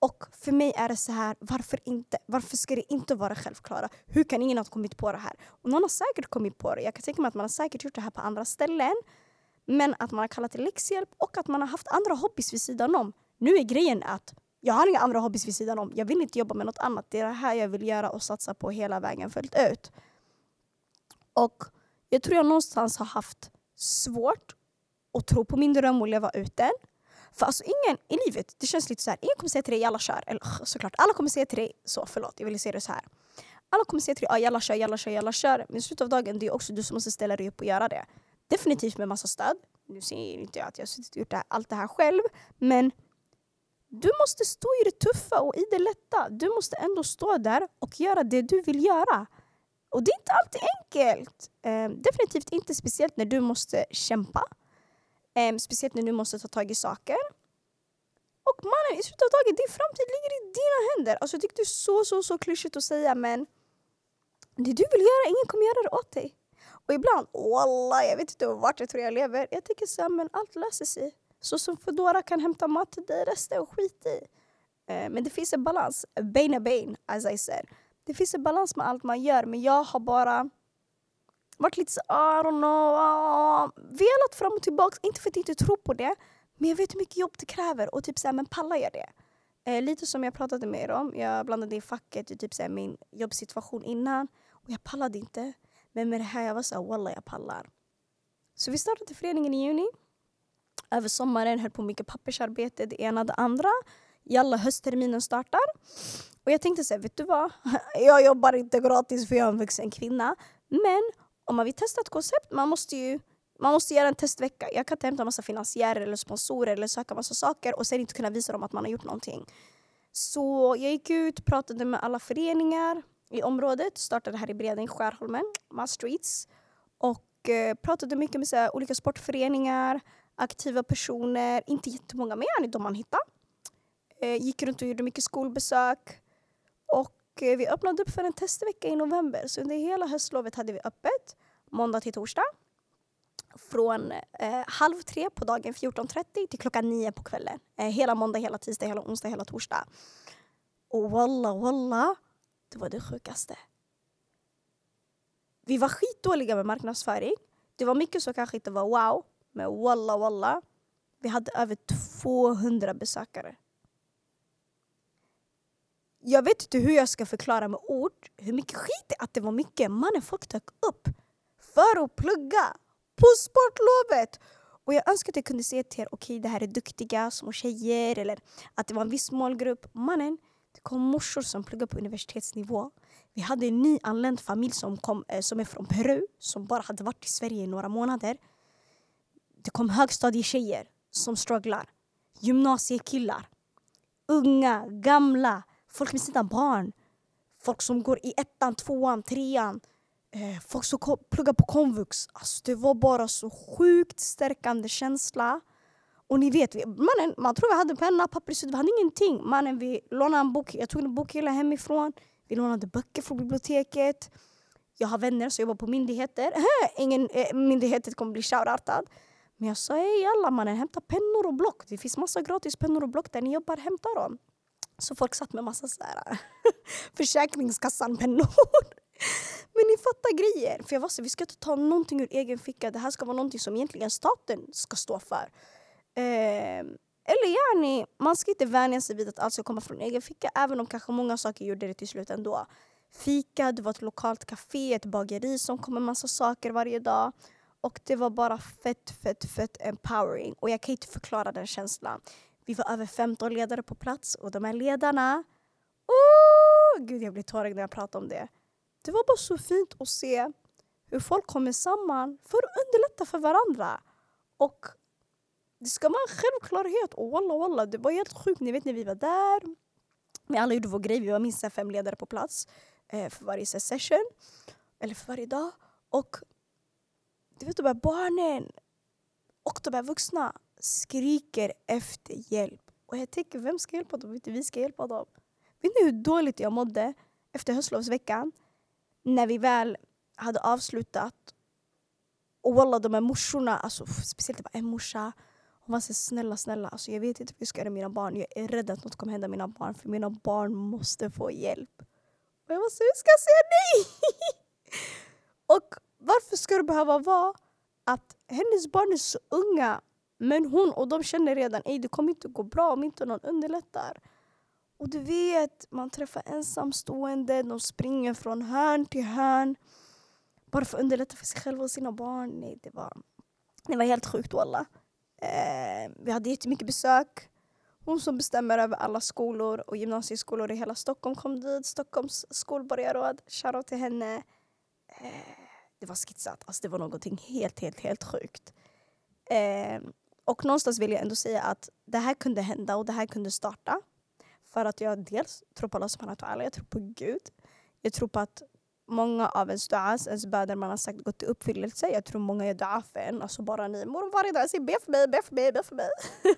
Och 0.00 0.24
för 0.32 0.52
mig 0.52 0.72
är 0.76 0.88
det 0.88 0.96
så 0.96 1.12
här, 1.12 1.36
varför 1.40 1.80
inte? 1.84 2.18
Varför 2.26 2.56
ska 2.56 2.74
det 2.74 2.92
inte 2.92 3.14
vara 3.14 3.34
självklara? 3.34 3.88
Hur 4.06 4.24
kan 4.24 4.42
ingen 4.42 4.58
ha 4.58 4.64
kommit 4.64 4.96
på 4.96 5.12
det 5.12 5.18
här? 5.18 5.36
Och 5.62 5.70
någon 5.70 5.82
har 5.82 5.88
säkert 5.88 6.26
kommit 6.26 6.58
på 6.58 6.74
det. 6.74 6.82
Jag 6.82 6.94
kan 6.94 7.02
tänka 7.02 7.22
mig 7.22 7.28
att 7.28 7.34
man 7.34 7.44
har 7.44 7.48
säkert 7.48 7.84
gjort 7.84 7.94
det 7.94 8.00
här 8.00 8.10
på 8.10 8.20
andra 8.20 8.44
ställen. 8.44 8.94
Men 9.66 9.94
att 9.98 10.10
man 10.10 10.18
har 10.18 10.28
kallat 10.28 10.52
det 10.52 10.58
läxhjälp 10.58 11.08
och 11.18 11.38
att 11.38 11.48
man 11.48 11.60
har 11.60 11.68
haft 11.68 11.88
andra 11.88 12.14
hobbys 12.14 12.52
vid 12.52 12.62
sidan 12.62 12.94
om. 12.94 13.12
Nu 13.38 13.50
är 13.54 13.62
grejen 13.62 14.02
att 14.02 14.34
jag 14.60 14.74
har 14.74 14.88
inga 14.88 14.98
andra 14.98 15.18
hobbys 15.18 15.46
vid 15.46 15.54
sidan 15.54 15.78
om. 15.78 15.92
Jag 15.94 16.04
vill 16.04 16.20
inte 16.22 16.38
jobba 16.38 16.54
med 16.54 16.66
något 16.66 16.78
annat. 16.78 17.06
Det 17.08 17.20
är 17.20 17.24
det 17.24 17.32
här 17.32 17.54
jag 17.54 17.68
vill 17.68 17.82
göra 17.82 18.10
och 18.10 18.22
satsa 18.22 18.54
på 18.54 18.70
hela 18.70 19.00
vägen 19.00 19.30
fullt 19.30 19.54
ut. 19.70 19.92
Och 21.32 21.64
jag 22.08 22.22
tror 22.22 22.36
jag 22.36 22.46
någonstans 22.46 22.96
har 22.96 23.06
haft 23.06 23.50
svårt 23.76 24.54
att 25.18 25.26
tro 25.26 25.44
på 25.44 25.56
min 25.56 25.72
dröm 25.72 26.00
och 26.00 26.08
leva 26.08 26.30
ut 26.30 26.56
den. 26.56 26.72
För 27.38 27.46
alltså 27.46 27.64
ingen 27.64 27.98
i 28.08 28.18
livet, 28.26 28.54
det 28.58 28.66
känns 28.66 28.90
lite 28.90 29.02
så 29.02 29.10
här, 29.10 29.18
ingen 29.22 29.36
kommer 29.38 29.48
säga 29.48 29.62
till 29.62 29.72
dig 29.72 29.80
jalla 29.80 29.98
kör. 29.98 30.24
Eller 30.26 30.40
såklart, 30.64 30.94
alla 30.98 31.14
kommer 31.14 31.30
säga 31.30 31.46
till 31.46 31.58
dig, 31.58 31.72
så 31.84 32.06
förlåt 32.06 32.34
jag 32.36 32.44
ville 32.44 32.58
säga 32.58 32.72
det 32.72 32.80
så 32.80 32.92
här. 32.92 33.04
Alla 33.70 33.84
kommer 33.84 34.00
säga 34.00 34.14
till 34.14 34.26
dig 34.26 34.34
ah, 34.34 34.38
jalla 34.38 34.60
kör, 34.60 34.74
jalla 34.74 34.96
kör, 34.96 35.10
jalla 35.10 35.32
kör. 35.32 35.66
Men 35.68 35.76
i 35.76 35.82
slutet 35.82 36.00
av 36.04 36.08
dagen 36.08 36.38
det 36.38 36.46
är 36.46 36.54
också 36.54 36.72
du 36.72 36.82
som 36.82 36.94
måste 36.94 37.10
ställa 37.10 37.36
dig 37.36 37.48
upp 37.48 37.60
och 37.60 37.66
göra 37.66 37.88
det. 37.88 38.04
Definitivt 38.48 38.98
med 38.98 39.08
massa 39.08 39.28
stöd. 39.28 39.56
Nu 39.86 40.00
säger 40.00 40.38
inte 40.38 40.58
jag 40.58 40.68
att 40.68 40.78
jag 40.78 40.86
har 40.86 41.18
gjort 41.18 41.30
det 41.30 41.36
här, 41.36 41.44
allt 41.48 41.68
det 41.68 41.76
här 41.76 41.88
själv. 41.88 42.20
Men 42.58 42.90
du 43.88 44.10
måste 44.20 44.44
stå 44.44 44.68
i 44.82 44.84
det 44.84 44.98
tuffa 44.98 45.40
och 45.40 45.56
i 45.56 45.64
det 45.70 45.78
lätta. 45.78 46.28
Du 46.30 46.48
måste 46.48 46.76
ändå 46.76 47.04
stå 47.04 47.38
där 47.38 47.68
och 47.78 48.00
göra 48.00 48.24
det 48.24 48.42
du 48.42 48.62
vill 48.62 48.84
göra. 48.84 49.26
Och 49.90 50.02
det 50.02 50.10
är 50.10 50.18
inte 50.18 50.32
alltid 50.32 50.60
enkelt. 50.78 51.50
Eh, 51.62 51.88
definitivt 51.88 52.50
inte 52.50 52.74
speciellt 52.74 53.16
när 53.16 53.24
du 53.24 53.40
måste 53.40 53.84
kämpa. 53.90 54.44
Um, 55.38 55.58
speciellt 55.58 55.94
när 55.94 56.02
du 56.02 56.12
måste 56.12 56.38
ta 56.38 56.48
tag 56.48 56.70
i 56.70 56.74
saker. 56.74 57.16
Och 58.44 58.64
mannen, 58.64 59.00
i 59.00 59.02
slutet 59.02 59.22
av 59.22 59.30
dagen, 59.36 59.56
din 59.56 59.72
framtid 59.78 60.06
ligger 60.14 60.32
i 60.38 60.40
dina 60.58 60.78
händer. 60.90 61.14
Alltså, 61.20 61.34
jag 61.36 61.42
tycker 61.42 61.56
det 61.56 61.62
är 61.62 61.76
så, 61.86 62.04
så, 62.04 62.22
så 62.22 62.38
klyschigt 62.38 62.76
att 62.76 62.84
säga 62.84 63.14
men 63.14 63.46
det 64.56 64.72
du 64.72 64.84
vill 64.92 65.00
göra, 65.00 65.24
ingen 65.28 65.46
kommer 65.46 65.64
göra 65.64 65.82
det 65.82 65.96
åt 65.96 66.12
dig. 66.12 66.34
Och 66.86 66.94
ibland, 66.94 67.26
wallah, 67.32 68.04
jag 68.04 68.16
vet 68.16 68.30
inte 68.30 68.46
vart 68.46 68.80
jag 68.80 68.88
tror 68.88 69.02
jag 69.02 69.14
lever. 69.14 69.46
Jag 69.50 69.64
tycker 69.64 69.86
så 69.86 70.02
här, 70.02 70.08
men 70.08 70.28
allt 70.32 70.54
löser 70.54 70.84
sig. 70.84 71.14
Så 71.40 71.58
som 71.58 71.76
Foodora 71.76 72.22
kan 72.22 72.40
hämta 72.40 72.68
mat 72.68 72.92
till 72.92 73.06
dig, 73.06 73.24
resten 73.24 73.60
och 73.60 73.70
skit 73.70 74.06
i. 74.06 74.18
Uh, 74.92 75.10
men 75.10 75.24
det 75.24 75.30
finns 75.30 75.52
en 75.52 75.64
balans, 75.64 76.06
bain 76.22 76.64
bain, 76.64 76.96
as 77.06 77.26
I 77.32 77.38
said. 77.38 77.66
Det 78.04 78.14
finns 78.14 78.34
en 78.34 78.42
balans 78.42 78.76
med 78.76 78.88
allt 78.88 79.02
man 79.02 79.22
gör, 79.22 79.44
men 79.44 79.62
jag 79.62 79.82
har 79.82 80.00
bara 80.00 80.50
varit 81.58 81.76
lite 81.76 81.92
så, 81.92 82.00
ah, 82.08 82.40
I 82.40 82.42
don't 82.42 82.58
know, 82.58 82.94
ah, 82.94 83.64
ah. 83.64 83.70
velat 83.76 84.34
fram 84.34 84.52
och 84.52 84.62
tillbaka. 84.62 84.96
Inte 85.02 85.20
för 85.20 85.30
att 85.30 85.36
jag 85.36 85.40
inte 85.40 85.64
tror 85.64 85.76
på 85.76 85.94
det, 85.94 86.14
men 86.56 86.70
jag 86.70 86.76
vet 86.76 86.94
hur 86.94 86.98
mycket 86.98 87.16
jobb 87.16 87.34
det 87.38 87.46
kräver 87.46 87.94
och 87.94 88.04
typ 88.04 88.18
såhär, 88.18 88.32
men 88.32 88.46
pallar 88.46 88.76
jag 88.76 88.92
det? 88.92 89.08
Eh, 89.70 89.82
lite 89.82 90.06
som 90.06 90.24
jag 90.24 90.34
pratade 90.34 90.66
med 90.66 90.80
er 90.80 90.90
om, 90.90 91.12
jag 91.16 91.46
blandade 91.46 91.74
in 91.74 91.82
facket 91.82 92.30
i 92.30 92.36
typ 92.36 92.54
såhär, 92.54 92.68
min 92.68 92.96
jobbsituation 93.12 93.84
innan 93.84 94.28
och 94.50 94.70
jag 94.70 94.84
pallade 94.84 95.18
inte. 95.18 95.52
Men 95.92 96.08
med 96.08 96.20
det 96.20 96.24
här 96.24 96.42
jag 96.42 96.54
var 96.54 96.62
såhär, 96.62 96.82
wallah 96.82 97.12
jag 97.14 97.24
pallar. 97.24 97.68
Så 98.54 98.70
vi 98.70 98.78
startade 98.78 99.14
föreningen 99.14 99.54
i 99.54 99.64
juni. 99.64 99.86
Över 100.90 101.08
sommaren 101.08 101.58
höll 101.58 101.70
på 101.70 101.82
mycket 101.82 102.06
pappersarbete, 102.06 102.86
det 102.86 103.02
ena 103.02 103.24
det 103.24 103.32
andra. 103.32 103.68
Jalla 104.24 104.56
höstterminen 104.56 105.20
startar. 105.20 105.60
Och 106.44 106.52
jag 106.52 106.60
tänkte 106.60 106.84
såhär, 106.84 107.00
vet 107.00 107.16
du 107.16 107.24
vad? 107.24 107.52
Jag 107.94 108.24
jobbar 108.24 108.52
inte 108.52 108.80
gratis 108.80 109.28
för 109.28 109.36
jag 109.36 109.44
är 109.44 109.48
en 109.48 109.58
vuxen 109.58 109.90
kvinna. 109.90 110.36
Men 110.68 111.02
om 111.48 111.56
man 111.56 111.64
vill 111.64 111.74
testa 111.74 112.00
ett 112.00 112.08
koncept, 112.08 112.52
man 112.52 112.68
måste 112.68 112.96
ju 112.96 113.20
man 113.60 113.72
måste 113.72 113.94
göra 113.94 114.08
en 114.08 114.14
testvecka. 114.14 114.68
Jag 114.72 114.86
kan 114.86 114.96
inte 114.96 115.06
hämta 115.06 115.24
massa 115.24 115.42
finansiärer 115.42 116.00
eller 116.00 116.16
sponsorer 116.16 116.72
eller 116.72 116.86
söka 116.86 117.14
massa 117.14 117.34
saker 117.34 117.78
och 117.78 117.86
sen 117.86 118.00
inte 118.00 118.14
kunna 118.14 118.30
visa 118.30 118.52
dem 118.52 118.62
att 118.62 118.72
man 118.72 118.84
har 118.84 118.90
gjort 118.90 119.04
någonting. 119.04 119.46
Så 120.12 120.76
jag 120.78 120.90
gick 120.90 121.10
ut, 121.10 121.44
pratade 121.44 121.84
med 121.84 122.00
alla 122.02 122.18
föreningar 122.18 123.02
i 123.30 123.42
området, 123.42 123.98
startade 123.98 124.36
här 124.36 124.50
i 124.50 124.54
Bredäng, 124.54 124.86
Skärholmen, 124.86 125.44
Mass 125.70 125.90
Streets 125.90 126.48
och 126.98 127.48
eh, 127.48 127.74
pratade 127.74 128.16
mycket 128.16 128.40
med 128.40 128.48
så 128.48 128.70
olika 128.70 128.94
sportföreningar, 128.94 130.00
aktiva 130.36 130.82
personer, 130.82 131.62
inte 131.66 131.90
jättemånga 131.90 132.36
men 132.36 132.70
de 132.70 132.82
man 132.82 132.94
hittade. 132.94 133.22
Eh, 134.20 134.42
gick 134.42 134.62
runt 134.62 134.82
och 134.82 134.88
gjorde 134.88 135.02
mycket 135.02 135.24
skolbesök 135.24 136.20
och 136.92 137.17
Eh, 137.42 137.56
vi 137.56 137.68
öppnade 137.68 138.02
upp 138.02 138.10
för 138.10 138.24
en 138.24 138.32
testvecka 138.32 138.88
i 138.88 138.96
november 138.96 139.42
så 139.46 139.60
under 139.60 139.76
hela 139.76 140.06
höstlovet 140.06 140.54
hade 140.54 140.72
vi 140.72 140.80
öppet 140.84 141.36
måndag 141.70 142.00
till 142.00 142.12
torsdag 142.12 142.44
från 143.54 144.12
eh, 144.12 144.64
halv 144.66 145.02
tre 145.02 145.30
på 145.30 145.44
dagen 145.44 145.74
14.30 145.74 146.46
till 146.46 146.58
klockan 146.58 146.90
nio 146.90 147.12
på 147.12 147.22
kvällen. 147.22 147.60
Eh, 147.76 147.86
hela 147.86 148.14
måndag, 148.14 148.38
hela 148.38 148.58
tisdag, 148.58 148.86
hela 148.86 149.00
onsdag, 149.00 149.28
hela 149.28 149.44
torsdag. 149.44 149.84
Och 150.88 151.10
walla 151.10 151.54
walla, 151.54 152.14
det 152.68 152.78
var 152.78 152.88
det 152.88 153.00
sjukaste. 153.00 153.58
Vi 155.66 155.78
var 155.78 155.88
skitdåliga 155.88 156.56
med 156.56 156.66
marknadsföring. 156.66 157.34
Det 157.76 157.84
var 157.84 157.94
mycket 157.94 158.22
som 158.22 158.34
kanske 158.34 158.56
inte 158.56 158.70
var 158.70 158.82
wow, 158.82 159.24
men 159.52 159.82
walla 159.82 160.18
walla. 160.18 160.62
Vi 161.18 161.28
hade 161.28 161.52
över 161.54 161.76
200 162.22 162.94
besökare 162.94 163.56
jag 166.28 166.44
vet 166.44 166.62
inte 166.62 166.78
hur 166.78 166.96
jag 166.96 167.08
ska 167.08 167.26
förklara 167.26 167.68
med 167.68 167.80
ord 167.82 168.12
hur 168.36 168.52
mycket 168.52 168.76
skit 168.76 169.12
att 169.18 169.34
det 169.34 169.40
var 169.40 169.52
mycket. 169.52 169.90
Mannen, 169.90 170.22
folk 170.22 170.48
dök 170.48 170.68
upp 170.88 171.08
för 171.74 172.04
att 172.04 172.16
plugga 172.16 172.76
på 173.16 173.26
sportlovet. 173.38 174.40
Och 174.84 174.94
jag 174.94 175.10
önskar 175.10 175.32
att 175.32 175.36
jag 175.36 175.44
kunde 175.44 175.64
säga 175.64 175.82
till 175.82 176.00
er, 176.00 176.08
okej 176.10 176.36
okay, 176.36 176.42
det 176.42 176.48
här 176.48 176.62
är 176.62 176.66
duktiga 176.66 177.30
små 177.30 177.52
tjejer 177.52 178.18
eller 178.18 178.38
att 178.74 178.86
det 178.86 178.94
var 178.94 179.02
en 179.02 179.10
viss 179.10 179.30
målgrupp. 179.30 179.86
Mannen, 179.94 180.38
det 180.74 180.80
kom 180.82 181.00
morsor 181.00 181.42
som 181.42 181.64
pluggade 181.64 181.86
på 181.86 181.98
universitetsnivå. 181.98 182.90
Vi 183.34 183.42
hade 183.42 183.66
en 183.66 183.82
nyanländ 183.82 184.40
familj 184.40 184.72
som, 184.72 184.96
kom, 184.96 185.24
eh, 185.28 185.40
som 185.40 185.60
är 185.60 185.64
från 185.64 185.86
Peru, 185.86 186.26
som 186.38 186.66
bara 186.66 186.82
hade 186.82 187.04
varit 187.04 187.24
i 187.24 187.28
Sverige 187.28 187.62
i 187.62 187.66
några 187.66 187.88
månader. 187.88 188.36
Det 189.64 189.70
kom 189.70 189.90
högstadietjejer 189.90 190.88
som 191.10 191.36
strugglar. 191.36 191.90
Gymnasiekillar. 192.40 193.48
Unga, 194.28 194.86
gamla, 194.88 195.62
folk 195.98 196.12
med 196.12 196.20
sina 196.20 196.44
barn. 196.44 196.92
Folk 197.62 197.82
som 197.82 198.02
går 198.02 198.18
i 198.22 198.32
ettan, 198.36 198.74
tvåan, 198.74 199.22
trean. 199.22 199.80
Eh, 200.34 200.60
folk 200.66 200.84
som 200.84 200.98
pluggar 201.30 201.52
på 201.52 201.64
komvux. 201.64 202.26
Alltså, 202.32 202.62
det 202.64 202.74
var 202.74 202.94
bara 202.94 203.28
så 203.28 203.50
sjukt 203.50 204.20
stärkande 204.20 204.88
känsla. 204.88 205.60
Och 206.26 206.40
ni 206.40 206.50
vet, 206.50 206.74
mannen, 206.74 207.34
man 207.36 207.54
tror 207.54 207.70
vi 207.72 207.78
hade 207.78 207.96
penna, 207.96 208.28
papper, 208.28 208.66
vi 208.66 208.76
hade 208.76 208.90
ingenting. 209.00 209.48
Mannen, 209.48 209.78
vi 209.78 210.00
lånade 210.10 210.40
en 210.40 210.52
bok, 210.52 210.74
jag 210.74 210.88
tog 210.88 211.04
en 211.04 211.14
bok 211.14 211.32
hela 211.32 211.50
hemifrån. 211.50 212.12
Vi 212.48 212.56
lånade 212.56 212.86
böcker 212.86 213.22
från 213.22 213.38
biblioteket. 213.38 214.30
Jag 214.98 215.08
har 215.08 215.18
vänner 215.18 215.48
som 215.50 215.62
jobbar 215.62 215.74
på 215.74 215.86
myndigheter. 215.86 216.52
Ingen 216.96 217.28
eh, 217.32 217.54
myndighet 217.54 218.16
kommer 218.16 218.32
bli 218.32 218.42
shoutoutad. 218.42 219.02
Men 219.56 219.68
jag 219.68 219.76
sa 219.76 219.94
hej 219.94 220.26
alla 220.36 220.50
mannen, 220.50 220.76
hämta 220.76 221.00
pennor 221.00 221.46
och 221.46 221.54
block. 221.54 221.82
Det 221.88 221.98
finns 221.98 222.16
massa 222.16 222.42
gratis 222.42 222.76
pennor 222.76 223.02
och 223.02 223.08
block 223.08 223.32
där 223.32 223.42
ni 223.42 223.52
jobbar, 223.52 223.76
hämta 223.76 224.08
dem. 224.14 224.38
Så 224.98 225.14
folk 225.14 225.34
satt 225.34 225.52
med 225.52 225.64
massa 225.64 225.88
så 225.88 226.04
här, 226.04 226.38
Försäkringskassan-pennor. 227.16 228.48
Men 229.74 229.84
ni 229.86 229.96
fattar 229.96 230.36
grejer. 230.36 230.82
För 230.82 230.94
jag 230.94 231.00
var 231.00 231.08
så, 231.08 231.22
vi 231.22 231.28
ska 231.28 231.44
inte 231.44 231.56
ta 231.56 231.76
någonting 231.76 232.20
ur 232.20 232.28
egen 232.30 232.58
ficka. 232.58 232.90
Det 232.90 232.98
här 232.98 233.10
ska 233.10 233.24
vara 233.24 233.36
någonting 233.36 233.60
som 233.60 233.76
egentligen 233.76 234.10
staten 234.10 234.66
ska 234.72 234.96
stå 234.96 235.18
för. 235.18 235.50
Eh, 236.16 236.84
eller 237.30 237.80
ni, 237.80 238.06
man 238.18 238.36
ska 238.36 238.50
inte 238.50 238.66
vänja 238.66 239.00
sig 239.00 239.16
vid 239.16 239.28
att 239.28 239.38
allt 239.38 239.52
ska 239.52 239.62
komma 239.62 239.80
från 239.80 240.00
egen 240.00 240.22
ficka. 240.22 240.50
Även 240.54 240.80
om 240.80 240.86
kanske 240.86 241.12
många 241.12 241.36
saker 241.36 241.64
gjorde 241.64 241.86
det 241.86 241.94
till 241.94 242.08
slut 242.08 242.30
ändå. 242.30 242.66
Fika, 243.12 243.72
det 243.72 243.82
var 243.82 243.90
ett 243.90 244.02
lokalt 244.02 244.44
café, 244.44 244.94
ett 244.94 245.04
bageri 245.04 245.58
som 245.58 245.78
kom 245.78 245.94
med 245.94 246.02
massa 246.02 246.28
saker 246.28 246.70
varje 246.70 246.98
dag. 246.98 247.32
Och 247.80 248.00
det 248.04 248.16
var 248.16 248.30
bara 248.30 248.58
fett, 248.58 249.10
fett, 249.22 249.44
fett 249.44 249.76
empowering. 249.80 250.54
Och 250.58 250.70
jag 250.70 250.80
kan 250.80 250.92
inte 250.92 251.06
förklara 251.06 251.52
den 251.52 251.66
känslan. 251.66 252.20
Vi 252.68 252.74
var 252.74 252.92
över 252.92 253.06
15 253.06 253.54
ledare 253.54 253.82
på 253.82 253.94
plats 253.94 254.34
och 254.34 254.50
de 254.50 254.64
här 254.64 254.72
ledarna... 254.72 255.44
Oh, 256.06 257.04
Gud, 257.04 257.22
jag 257.22 257.32
blir 257.32 257.42
tårögd. 257.42 257.74
när 257.74 257.82
jag 257.82 257.90
pratar 257.90 258.18
om 258.18 258.28
det. 258.28 258.48
Det 259.02 259.12
var 259.12 259.24
bara 259.26 259.36
så 259.36 259.58
fint 259.58 259.96
att 259.98 260.08
se 260.08 260.52
hur 261.06 261.20
folk 261.20 261.46
kommer 261.46 261.72
samman 261.72 262.38
för 262.44 262.58
att 262.58 262.86
underlätta 262.86 263.26
för 263.26 263.38
varandra. 263.38 264.00
Och 264.56 264.86
det 265.78 265.86
ska 265.86 266.08
vara 266.08 266.20
en 266.28 266.36
självklarhet. 266.36 267.14
Och 267.14 267.30
walla 267.30 267.58
walla, 267.58 267.86
det 267.86 267.98
var 267.98 268.10
helt 268.10 268.32
sjukt. 268.32 268.60
Ni 268.60 268.72
vet 268.72 268.84
när 268.84 268.92
vi 268.92 269.04
var 269.04 269.14
där. 269.14 269.76
Vi 270.46 270.58
alla 270.58 270.74
gjorde 270.74 270.88
vår 270.88 270.98
grej. 270.98 271.20
Vi 271.20 271.30
var 271.30 271.38
minst 271.38 271.72
fem 271.72 271.90
ledare 271.90 272.16
på 272.16 272.26
plats 272.26 272.68
eh, 273.08 273.30
för 273.30 273.44
varje 273.44 273.66
session. 273.66 274.30
Eller 275.00 275.14
för 275.14 275.26
varje 275.26 275.46
dag. 275.46 275.70
Och 276.10 276.36
du 277.58 277.66
vet 277.66 277.76
de 277.76 277.86
här 277.86 277.94
barnen 277.94 278.72
och 279.62 279.80
de 279.82 279.94
här 279.94 280.02
vuxna 280.02 280.52
skriker 280.80 281.72
efter 281.86 282.52
hjälp. 282.52 282.90
Och 283.06 283.16
jag 283.16 283.30
tänker, 283.30 283.58
vem 283.58 283.78
ska 283.78 283.96
hjälpa 283.96 284.16
dem? 284.16 284.34
Inte 284.34 284.50
vi 284.50 284.62
ska 284.62 284.80
hjälpa 284.80 285.06
dem. 285.06 285.26
Vet 285.82 285.92
ni 286.00 286.04
hur 286.04 286.12
dåligt 286.12 286.60
jag 286.60 286.72
mådde 286.72 287.14
efter 287.52 287.72
höstlovsveckan? 287.72 288.52
När 289.24 289.46
vi 289.46 289.58
väl 289.58 289.96
hade 290.36 290.60
avslutat. 290.60 291.54
Och 292.62 292.74
walla, 292.74 292.98
de 292.98 293.14
här 293.14 293.20
morsorna, 293.20 293.78
alltså, 293.78 294.06
speciellt 294.06 294.58
typ 294.58 294.66
en 294.72 294.84
morsa. 294.84 295.32
Hon 295.80 295.92
var 295.92 296.00
så 296.00 296.14
snälla, 296.14 296.56
snälla. 296.56 296.88
Alltså, 296.88 297.10
jag 297.10 297.20
vet 297.20 297.40
inte 297.40 297.52
vad 297.52 297.60
jag 297.60 297.68
ska 297.68 297.80
göra 297.80 297.90
med 297.90 297.94
mina 297.94 298.10
barn. 298.10 298.36
Jag 298.36 298.46
är 298.56 298.68
rädd 298.68 298.90
att 298.90 299.04
något 299.04 299.16
kommer 299.16 299.32
hända 299.32 299.48
mina 299.48 299.68
barn. 299.68 299.94
För 299.94 300.08
mina 300.08 300.30
barn 300.30 300.74
måste 300.74 301.30
få 301.30 301.50
hjälp. 301.50 302.02
Och 302.68 302.74
jag 302.74 302.78
var 302.78 302.90
så, 302.90 303.02
hur 303.02 303.14
ska 303.14 303.30
jag 303.30 303.40
säga 303.40 303.62
nej? 303.78 304.06
och 305.76 305.94
varför 306.18 306.56
ska 306.56 306.76
det 306.76 306.82
behöva 306.82 307.18
vara 307.18 307.54
att 308.04 308.36
hennes 308.48 308.92
barn 308.92 309.12
är 309.12 309.16
så 309.16 309.38
unga 309.48 310.00
men 310.38 310.66
hon 310.66 310.92
och 310.92 311.08
de 311.08 311.22
känner 311.22 311.54
redan 311.54 311.82
att 311.84 312.02
det 312.02 312.08
kommer 312.08 312.30
inte 312.30 312.48
gå 312.48 312.62
bra 312.62 312.92
om 312.92 313.04
inte 313.04 313.26
någon 313.26 313.40
underlättar. 313.40 314.20
Och 314.98 315.10
du 315.10 315.18
vet, 315.18 315.86
man 315.90 316.10
träffar 316.10 316.42
ensamstående, 316.46 317.62
de 317.62 317.80
springer 317.80 318.34
från 318.34 318.62
hörn 318.62 319.06
till 319.06 319.24
hörn. 319.24 319.76
Bara 320.70 320.84
för 320.84 320.98
att 320.98 321.02
underlätta 321.02 321.36
för 321.36 321.46
sig 321.46 321.60
själva 321.60 321.84
och 321.84 321.90
sina 321.90 322.12
barn. 322.12 322.50
Nej, 322.50 322.78
det 322.82 322.90
var, 322.94 323.12
det 323.86 323.96
var 323.96 324.04
helt 324.04 324.26
sjukt 324.26 324.52
walla. 324.52 324.86
Eh, 325.42 326.12
vi 326.16 326.30
hade 326.30 326.50
jättemycket 326.50 326.86
besök. 326.86 327.48
Hon 328.04 328.20
som 328.20 328.36
bestämmer 328.36 328.78
över 328.78 328.96
alla 328.96 329.20
skolor 329.20 329.84
och 329.86 329.96
gymnasieskolor 329.96 330.72
i 330.72 330.74
hela 330.74 330.94
Stockholm 330.94 331.36
kom 331.36 331.60
dit. 331.60 331.86
Stockholms 331.86 332.46
skolborgarråd. 332.50 333.40
Shoutout 333.46 333.86
till 333.86 333.98
henne. 333.98 334.42
Eh, 335.08 335.68
det 335.98 336.06
var 336.06 336.14
skitsat, 336.14 336.64
Alltså 336.66 336.82
det 336.82 336.88
var 336.88 336.98
någonting 336.98 337.40
helt, 337.48 337.80
helt, 337.80 338.00
helt 338.00 338.24
sjukt. 338.24 338.72
Eh, 339.50 340.00
och 340.48 340.64
någonstans 340.64 340.98
vill 340.98 341.12
jag 341.12 341.20
ändå 341.20 341.34
säga 341.34 341.62
att 341.62 341.88
det 342.06 342.18
här 342.18 342.34
kunde 342.34 342.62
hända 342.62 342.96
och 342.96 343.04
det 343.04 343.12
här 343.12 343.26
kunde 343.26 343.50
starta. 343.50 344.00
För 344.72 344.84
att 344.84 345.00
jag 345.00 345.24
dels 345.24 345.62
tror 345.74 345.88
på 345.88 345.96
Allah 345.96 346.08
subhanahu 346.08 346.36
wa 346.40 346.46
ta'ala, 346.48 346.62
jag 346.62 346.72
tror 346.72 346.84
på 346.84 346.98
Gud. 347.00 347.42
Jag 348.02 348.12
tror 348.12 348.28
på 348.28 348.40
att 348.40 348.62
många 349.08 349.48
av 349.48 349.68
ens 349.68 349.88
duas, 349.88 350.26
ens 350.26 350.46
böner 350.46 350.76
man 350.76 350.90
har 350.90 350.96
sagt 350.96 351.18
gått 351.18 351.42
i 351.42 351.46
uppfyllelse. 351.46 352.08
Jag 352.08 352.24
tror 352.24 352.40
många 352.40 352.64
är 352.64 352.74
dua 352.74 353.02
för 353.12 353.20
en. 353.20 353.42
Alltså 353.42 353.62
bara 353.62 353.88
ni 353.88 354.04
mor 354.04 354.32
varje 354.32 354.52
dag 354.52 354.70
säger 354.70 354.84
be 354.84 354.96
för 355.04 355.10
mig, 355.10 355.28
be 355.28 355.42
för 355.42 355.54
mig, 355.54 355.72
be 355.72 355.82
för 355.82 355.94
mig. 355.94 356.08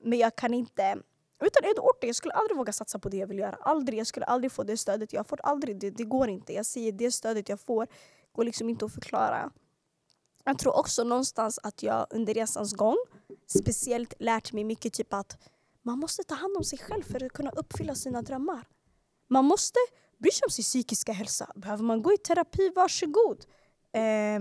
Men 0.00 0.18
jag 0.18 0.36
kan 0.36 0.54
inte 0.54 1.02
utan 1.40 1.64
Edo 1.64 1.82
Orte, 1.82 2.06
jag 2.06 2.16
skulle 2.16 2.34
aldrig 2.34 2.56
våga 2.56 2.72
satsa 2.72 2.98
på 2.98 3.08
det 3.08 3.16
jag 3.16 3.26
vill 3.26 3.38
göra. 3.38 3.56
Aldrig. 3.60 3.98
Jag 3.98 4.06
skulle 4.06 4.26
aldrig 4.26 4.52
få 4.52 4.62
det 4.62 4.76
stödet 4.76 5.12
jag 5.12 5.26
får. 5.26 5.40
Aldrig. 5.42 5.80
Det, 5.80 5.90
det 5.90 6.04
går 6.04 6.28
inte. 6.28 6.52
Jag 6.52 6.66
säger 6.66 6.92
det 6.92 7.12
stödet 7.12 7.48
jag 7.48 7.60
får 7.60 7.86
går 8.32 8.44
liksom 8.44 8.68
inte 8.68 8.84
att 8.84 8.94
förklara. 8.94 9.50
Jag 10.48 10.58
tror 10.58 10.76
också 10.76 11.04
någonstans 11.04 11.58
att 11.62 11.82
jag 11.82 12.06
under 12.10 12.34
resans 12.34 12.72
gång 12.72 12.96
speciellt 13.46 14.14
lärt 14.18 14.52
mig 14.52 14.64
mycket 14.64 14.92
typ 14.92 15.14
att 15.14 15.38
man 15.82 15.98
måste 15.98 16.22
ta 16.22 16.34
hand 16.34 16.56
om 16.56 16.64
sig 16.64 16.78
själv 16.78 17.02
för 17.02 17.24
att 17.24 17.32
kunna 17.32 17.50
uppfylla 17.50 17.94
sina 17.94 18.22
drömmar. 18.22 18.66
Man 19.30 19.44
måste 19.44 19.78
bry 20.18 20.30
sig 20.30 20.44
om 20.46 20.50
sin 20.50 20.62
psykiska 20.62 21.12
hälsa. 21.12 21.52
Behöver 21.54 21.84
man 21.84 22.02
gå 22.02 22.12
i 22.12 22.16
terapi, 22.16 22.72
varsågod. 22.76 23.44
Eh, 23.92 24.40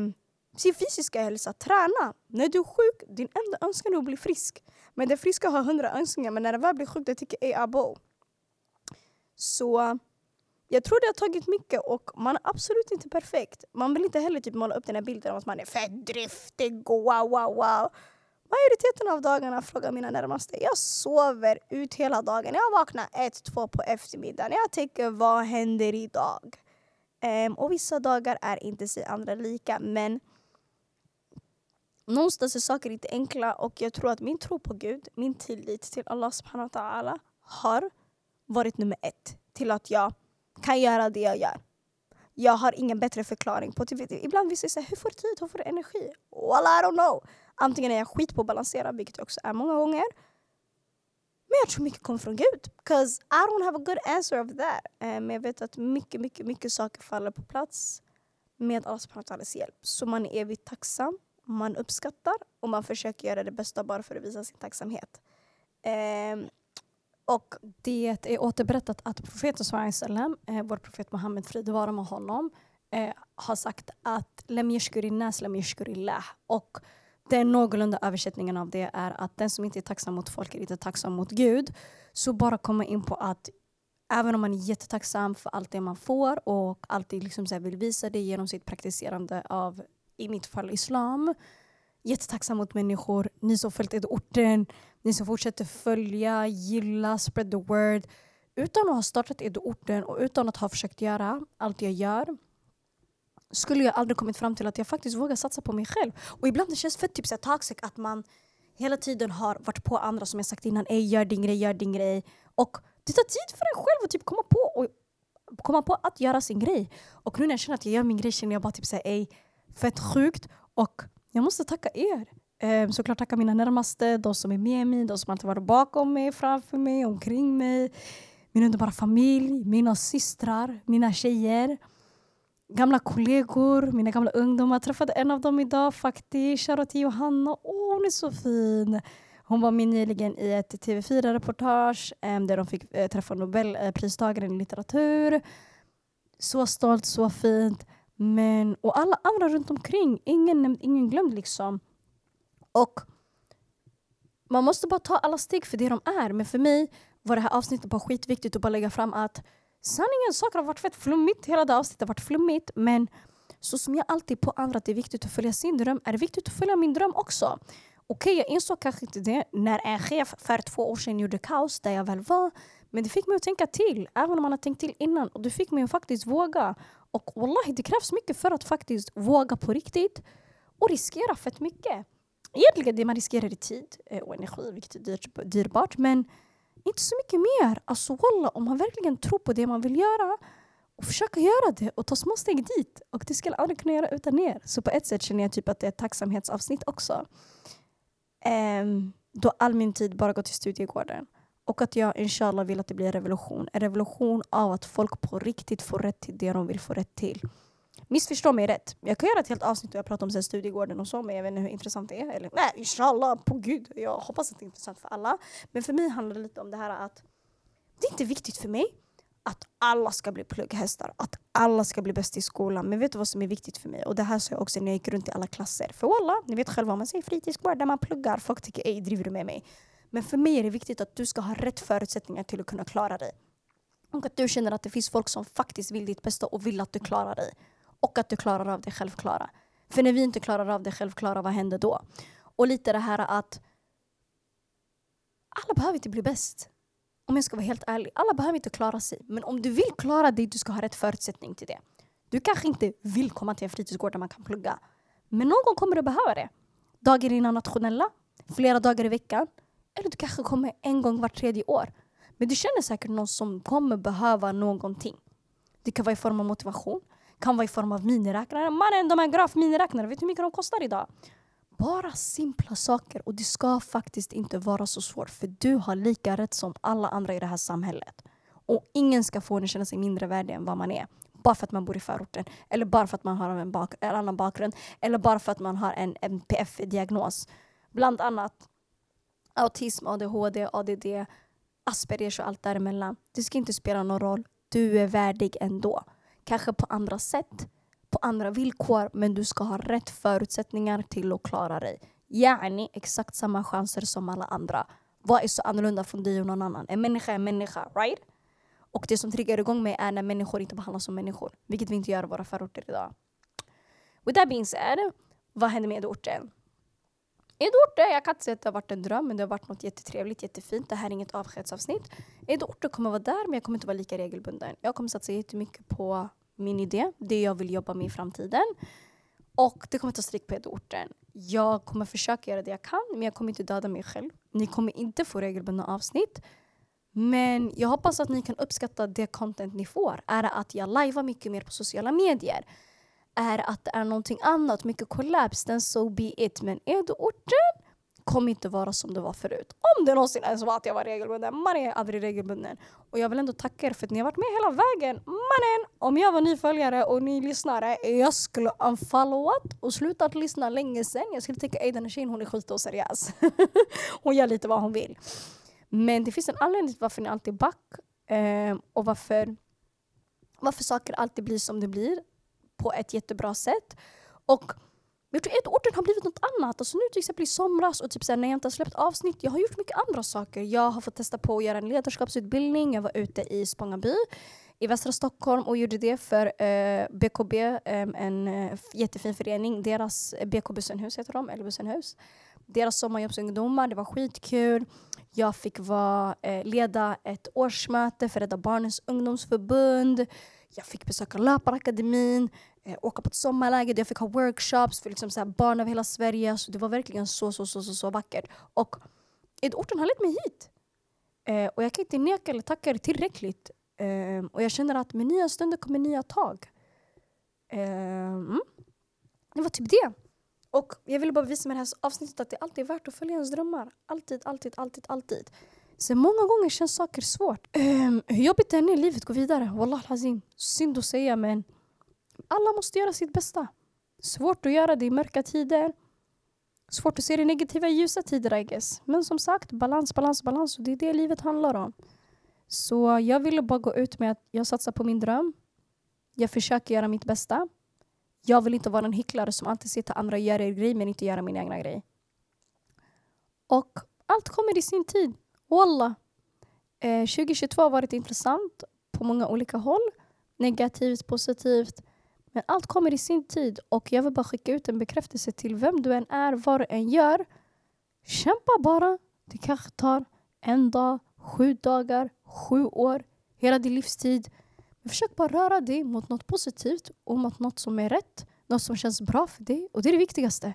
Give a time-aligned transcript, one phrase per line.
[0.58, 2.14] sin fysiska hälsa, träna.
[2.28, 4.64] När du är sjuk, din enda önskan är att bli frisk.
[4.94, 7.52] Men den friska har hundra önskningar, men när den väl blir sjuk, det tycker jag
[7.52, 7.98] är abo.
[9.36, 10.00] Så
[10.68, 13.64] jag tror det har tagit mycket och man är absolut inte perfekt.
[13.74, 16.06] Man vill inte heller typ måla upp den här bilden av att man är fett
[16.06, 17.90] driftig wow, wow, wow.
[18.50, 22.54] Majoriteten av dagarna, frågar mina närmaste, jag sover ut hela dagen.
[22.54, 24.52] Jag vaknar ett, två på eftermiddagen.
[24.52, 26.56] Jag tänker, vad händer idag?
[27.48, 30.20] Um, och vissa dagar är inte sig andra lika, men
[32.08, 35.82] någonstans är saker inte enkla och jag tror att min tro på Gud, min tillit
[35.82, 37.90] till Allah subhanahu wa ta'ala har
[38.46, 40.14] varit nummer ett till att jag
[40.62, 41.60] kan göra det jag gör.
[42.34, 43.72] Jag har ingen bättre förklaring.
[43.72, 45.38] på typ, Ibland vill jag säga, hur får du tid?
[45.40, 46.12] Hur får du energi?
[46.32, 47.24] Well, I don't know.
[47.56, 50.04] Antingen är jag skit på att balansera, vilket jag också är många gånger.
[51.48, 52.72] Men jag tror mycket kommer från Gud.
[52.78, 54.82] Because I don't have a good answer of that.
[55.00, 58.02] Eh, men jag vet att mycket, mycket, mycket saker faller på plats
[58.58, 59.76] med Allahs hjälp.
[59.82, 64.16] Så man är evigt tacksam, man uppskattar och man försöker göra det bästa bara för
[64.16, 65.22] att visa sin tacksamhet.
[66.34, 66.50] Um,
[67.28, 72.52] och det är återberättat att profeten sallam, eh, vår profet Muhammed, frid vara med honom,
[72.92, 76.24] eh, har sagt att lem yashkurinnas lem yashkurillah.
[76.48, 76.78] Och
[77.30, 80.60] den någorlunda översättningen av det är att den som inte är tacksam mot folk är
[80.60, 81.74] inte tacksam mot Gud.
[82.14, 83.50] Så bara komma in på att
[84.14, 87.78] Även om man är jättetacksam för allt det man får och alltid liksom så vill
[87.78, 89.82] visa det genom sitt praktiserande av,
[90.18, 91.34] i mitt fall, islam.
[92.04, 94.66] Jättetacksam mot människor, ni som följt orten,
[95.08, 98.08] ni som fortsätter följa, gilla, spread the word.
[98.56, 102.38] Utan att ha startat orten och utan att ha försökt göra allt jag gör
[103.52, 106.12] skulle jag aldrig kommit fram till att jag faktiskt vågar satsa på mig själv.
[106.42, 108.24] Och ibland det känns fett typ toxic att man
[108.78, 111.74] hela tiden har varit på andra som jag sagt innan, Ey, gör din grej, gör
[111.74, 112.24] din grej.
[112.56, 114.88] Och det tar tid för en själv att typ komma på och
[115.64, 116.90] komma på att göra sin grej.
[117.10, 119.04] Och nu när jag känner att jag gör min grej känner jag bara typ såhär,
[119.06, 119.28] ey,
[119.76, 120.48] fett sjukt.
[120.74, 122.28] Och jag måste tacka er.
[122.64, 126.14] Um, såklart tacka mina närmaste, de som är med mig, de som alltid varit bakom
[126.14, 127.92] mig, framför mig, omkring mig.
[128.52, 131.78] Min underbara familj, mina systrar, mina tjejer
[132.70, 134.76] gamla kollegor, mina gamla ungdomar.
[134.76, 136.66] Jag träffade en av dem idag faktiskt.
[136.66, 137.58] Shoutout till Johanna.
[137.64, 139.02] Åh, hon är så fin.
[139.44, 144.52] Hon var med nyligen i ett TV4-reportage um, ehm, där de fick uh, träffa Nobelpristagaren
[144.52, 145.42] i litteratur.
[146.40, 147.86] Så stolt, så fint.
[148.16, 150.22] Men, och alla andra runt omkring.
[150.26, 151.80] Ingen, ingen glömd liksom.
[152.82, 153.00] Och
[154.50, 156.34] man måste bara ta alla steg för det de är.
[156.34, 159.42] Men för mig var det här avsnittet bara skitviktigt att bara lägga fram att
[159.82, 161.46] sanningen, saker har varit fett flummigt.
[161.46, 162.72] Hela det avsnittet har varit flummigt.
[162.76, 163.08] Men
[163.60, 166.12] så som jag alltid på andra att det är viktigt att följa sin dröm, är
[166.12, 167.60] det viktigt att följa min dröm också.
[168.08, 171.38] Okej, okay, jag insåg kanske inte det när en chef för två år sedan gjorde
[171.38, 172.52] kaos där jag väl var.
[172.90, 175.28] Men det fick mig att tänka till, även om man har tänkt till innan.
[175.28, 176.76] Och det fick mig att faktiskt våga.
[177.12, 180.22] Och wallahi, det krävs mycket för att faktiskt våga på riktigt.
[180.80, 182.08] Och riskera fett mycket.
[182.54, 185.98] Egentligen det man riskerar i tid eh, och energi, vilket är dyrbart.
[185.98, 186.26] Men
[186.84, 187.80] inte så mycket mer.
[187.86, 190.38] Alltså walla, om man verkligen tror på det man vill göra
[190.96, 193.02] och försöka göra det och ta små steg dit.
[193.10, 194.62] Och det skulle jag aldrig kunna göra utan er.
[194.66, 197.26] Så på ett sätt känner jag typ att det är ett tacksamhetsavsnitt också.
[198.82, 201.26] Um, då all min tid bara går till studiegården.
[201.66, 203.70] Och att jag inshallah vill att det blir en revolution.
[203.74, 207.16] En revolution av att folk på riktigt får rätt till det de vill få rätt
[207.16, 207.42] till.
[208.08, 208.96] Missförstå mig rätt.
[209.00, 211.36] Jag kan göra ett helt avsnitt där jag pratar om så studiegården och så, men
[211.36, 212.30] jag vet inte hur intressant det är.
[212.30, 213.92] Eller, nej, inshallah, på gud.
[213.96, 215.38] Jag hoppas att det är intressant för alla.
[215.72, 217.24] Men för mig handlar det lite om det här att
[218.00, 218.86] det är inte viktigt för mig
[219.44, 222.86] att alla ska bli plugghästar, att alla ska bli bäst i skolan.
[222.86, 224.06] Men vet du vad som är viktigt för mig?
[224.06, 225.92] Och det här sa jag också när jag gick runt i alla klasser.
[225.94, 228.38] För alla, ni vet själva, man säger fritidsgård där man pluggar.
[228.38, 229.64] Folk tycker ej, driver du med mig?
[230.10, 232.86] Men för mig är det viktigt att du ska ha rätt förutsättningar till att kunna
[232.86, 233.32] klara dig.
[234.12, 236.82] Och att du känner att det finns folk som faktiskt vill ditt bästa och vill
[236.82, 237.54] att du klarar dig
[238.00, 239.50] och att du klarar av det självklara.
[239.90, 242.02] För när vi inte klarar av det självklara, vad händer då?
[242.40, 243.62] Och lite det här att
[245.50, 246.70] alla behöver inte bli bäst.
[247.26, 248.12] Om jag ska vara helt ärlig.
[248.16, 249.20] Alla behöver inte klara sig.
[249.28, 251.80] Men om du vill klara dig, du ska ha rätt förutsättning till det.
[252.30, 254.80] Du kanske inte vill komma till en fritidsgård där man kan plugga.
[255.30, 256.50] Men någon gång kommer du behöva det.
[257.00, 258.10] Dagar innan nationella,
[258.56, 259.48] flera dagar i veckan.
[259.94, 261.94] Eller du kanske kommer en gång vart tredje år.
[262.38, 265.16] Men du känner säkert någon som kommer behöva någonting.
[265.84, 267.02] Det kan vara i form av motivation
[267.40, 268.70] kan vara i form av miniräknare.
[268.70, 271.08] Mannen, de här grafminiräknare, vet du hur mycket de kostar idag?
[271.78, 276.36] Bara simpla saker och det ska faktiskt inte vara så svårt för du har lika
[276.36, 278.22] rätt som alla andra i det här samhället.
[278.50, 281.08] Och ingen ska få en att känna sig mindre värdig än vad man är.
[281.34, 283.94] Bara för att man bor i förorten, eller bara för att man har en, bak
[284.00, 287.48] en annan bakgrund, eller bara för att man har en NPF-diagnos.
[287.92, 288.70] Bland annat
[289.54, 291.06] autism, ADHD, ADD,
[291.84, 293.16] Aspergers och allt däremellan.
[293.32, 294.48] Det ska inte spela någon roll.
[294.70, 296.04] Du är värdig ändå.
[296.48, 297.68] Kanske på andra sätt,
[298.10, 302.02] på andra villkor, men du ska ha rätt förutsättningar till att klara dig.
[302.28, 304.88] Yani exakt samma chanser som alla andra.
[305.24, 306.86] Vad är så annorlunda från dig och någon annan?
[306.90, 308.20] En människa är en människa, right?
[308.92, 311.52] Och det som triggar igång mig är när människor inte behandlas som människor.
[311.66, 313.14] Vilket vi inte gör i våra förorter idag.
[314.26, 315.00] With that being said,
[315.54, 316.52] vad händer med Edorten?
[317.60, 319.68] Edorten, jag kan inte säga att det har varit en dröm, men det har varit
[319.68, 320.90] något jättetrevligt, jättefint.
[320.90, 322.12] Det här är inget avskedsavsnitt.
[322.48, 324.76] Edorten kommer vara där, men jag kommer inte vara lika regelbunden.
[324.82, 328.66] Jag kommer satsa jättemycket på min idé, det jag vill jobba med i framtiden.
[329.56, 331.10] Och det kommer ta stryk på orten.
[331.34, 334.30] Jag kommer försöka göra det jag kan, men jag kommer inte döda mig själv.
[334.52, 336.42] Ni kommer inte få regelbundna avsnitt.
[337.12, 340.22] Men jag hoppas att ni kan uppskatta det content ni får.
[340.28, 342.66] Är det att jag lajvar mycket mer på sociala medier?
[343.36, 346.62] Är det att det är någonting annat, mycket collabs, then so be it.
[346.62, 347.87] Men är du orten
[348.28, 349.74] kommer inte vara som det var förut.
[349.98, 351.58] Om det någonsin ens var att jag var regelbunden.
[351.58, 352.78] Man är aldrig regelbunden.
[353.12, 355.24] Och jag vill ändå tacka er för att ni har varit med hela vägen.
[355.26, 355.98] Mannen!
[356.00, 361.04] Om jag var ny följare och ni lyssnare, jag skulle unfollowat och slutat lyssna länge
[361.04, 361.26] sen.
[361.34, 363.34] Jag skulle tänka att den här tjejen hon är skitoseriös.
[364.24, 365.18] hon gör lite vad hon vill.
[365.90, 367.82] Men det finns en anledning till varför ni alltid är back.
[368.30, 369.56] Eh, och varför,
[370.60, 372.20] varför saker alltid blir som det blir.
[372.78, 373.98] På ett jättebra sätt.
[374.46, 374.72] Och
[375.32, 376.82] jag tror att orten har blivit något annat.
[376.82, 378.94] Alltså nu till exempel i somras och typ så här, när jag inte har släppt
[378.96, 380.62] avsnitt, jag har gjort mycket andra saker.
[380.62, 382.94] Jag har fått testa på att göra en ledarskapsutbildning.
[382.94, 384.16] Jag var ute i Spångaby
[384.80, 387.80] i västra Stockholm och gjorde det för eh, BKB, eh,
[388.16, 389.84] en eh, jättefin förening.
[389.84, 392.16] Deras eh, BK Bussenhus heter de, eller Bussenhus.
[392.66, 394.86] Deras sommarjobbsungdomar, det var skitkul.
[395.32, 400.26] Jag fick vara, eh, leda ett årsmöte för Rädda Barnens ungdomsförbund.
[400.70, 402.50] Jag fick besöka Löparakademin,
[402.88, 405.90] Eh, åka på ett sommarläger där jag fick ha workshops för liksom så barn över
[405.90, 406.58] hela Sverige.
[406.58, 408.46] Så det var verkligen så, så, så, så, så vackert.
[408.74, 408.96] Och
[409.74, 410.70] orten har lett mig hit.
[411.48, 413.72] Eh, och jag kan inte neka eller tacka er tillräckligt.
[413.98, 416.72] Eh, och jag känner att med nya stunder kommer nya tag.
[417.72, 418.62] Eh, mm.
[419.54, 420.12] Det var typ det.
[420.72, 423.16] Och jag ville bara visa med det här avsnittet att det alltid är värt att
[423.16, 423.92] följa ens drömmar.
[424.06, 425.50] Alltid, alltid, alltid, alltid.
[425.98, 427.78] Sen många gånger känns saker svårt.
[427.78, 429.72] Um, hur jobbigt det än är livet, går vidare.
[429.76, 430.42] Wallah azim.
[430.56, 431.64] Synd att säga men
[432.48, 433.68] alla måste göra sitt bästa.
[434.20, 435.94] Svårt att göra det i mörka tider.
[436.90, 439.02] Svårt att se det negativa i ljusa tider I guess.
[439.06, 440.78] Men som sagt, balans, balans, balans.
[440.78, 441.94] Och det är det livet handlar om.
[442.68, 445.54] Så jag ville bara gå ut med att jag satsar på min dröm.
[446.36, 447.68] Jag försöker göra mitt bästa.
[448.46, 451.26] Jag vill inte vara en hycklare som alltid sitter andra gör er grej men inte
[451.26, 452.04] göra min egna grej.
[453.68, 455.34] Och allt kommer i sin tid.
[455.68, 456.14] Wallah.
[457.00, 460.10] Eh, 2022 har varit intressant på många olika håll.
[460.58, 462.02] Negativt, positivt.
[462.58, 465.76] Men allt kommer i sin tid och jag vill bara skicka ut en bekräftelse till
[465.76, 467.46] vem du än är, vad du än gör.
[468.26, 469.18] Kämpa bara.
[469.46, 470.26] Det kanske tar
[470.62, 473.24] en dag, sju dagar, sju år,
[473.58, 474.50] hela din livstid.
[475.02, 478.48] Men försök bara röra dig mot något positivt och mot något som är rätt.
[478.68, 479.88] Något som känns bra för dig.
[479.94, 480.74] Och det är det viktigaste.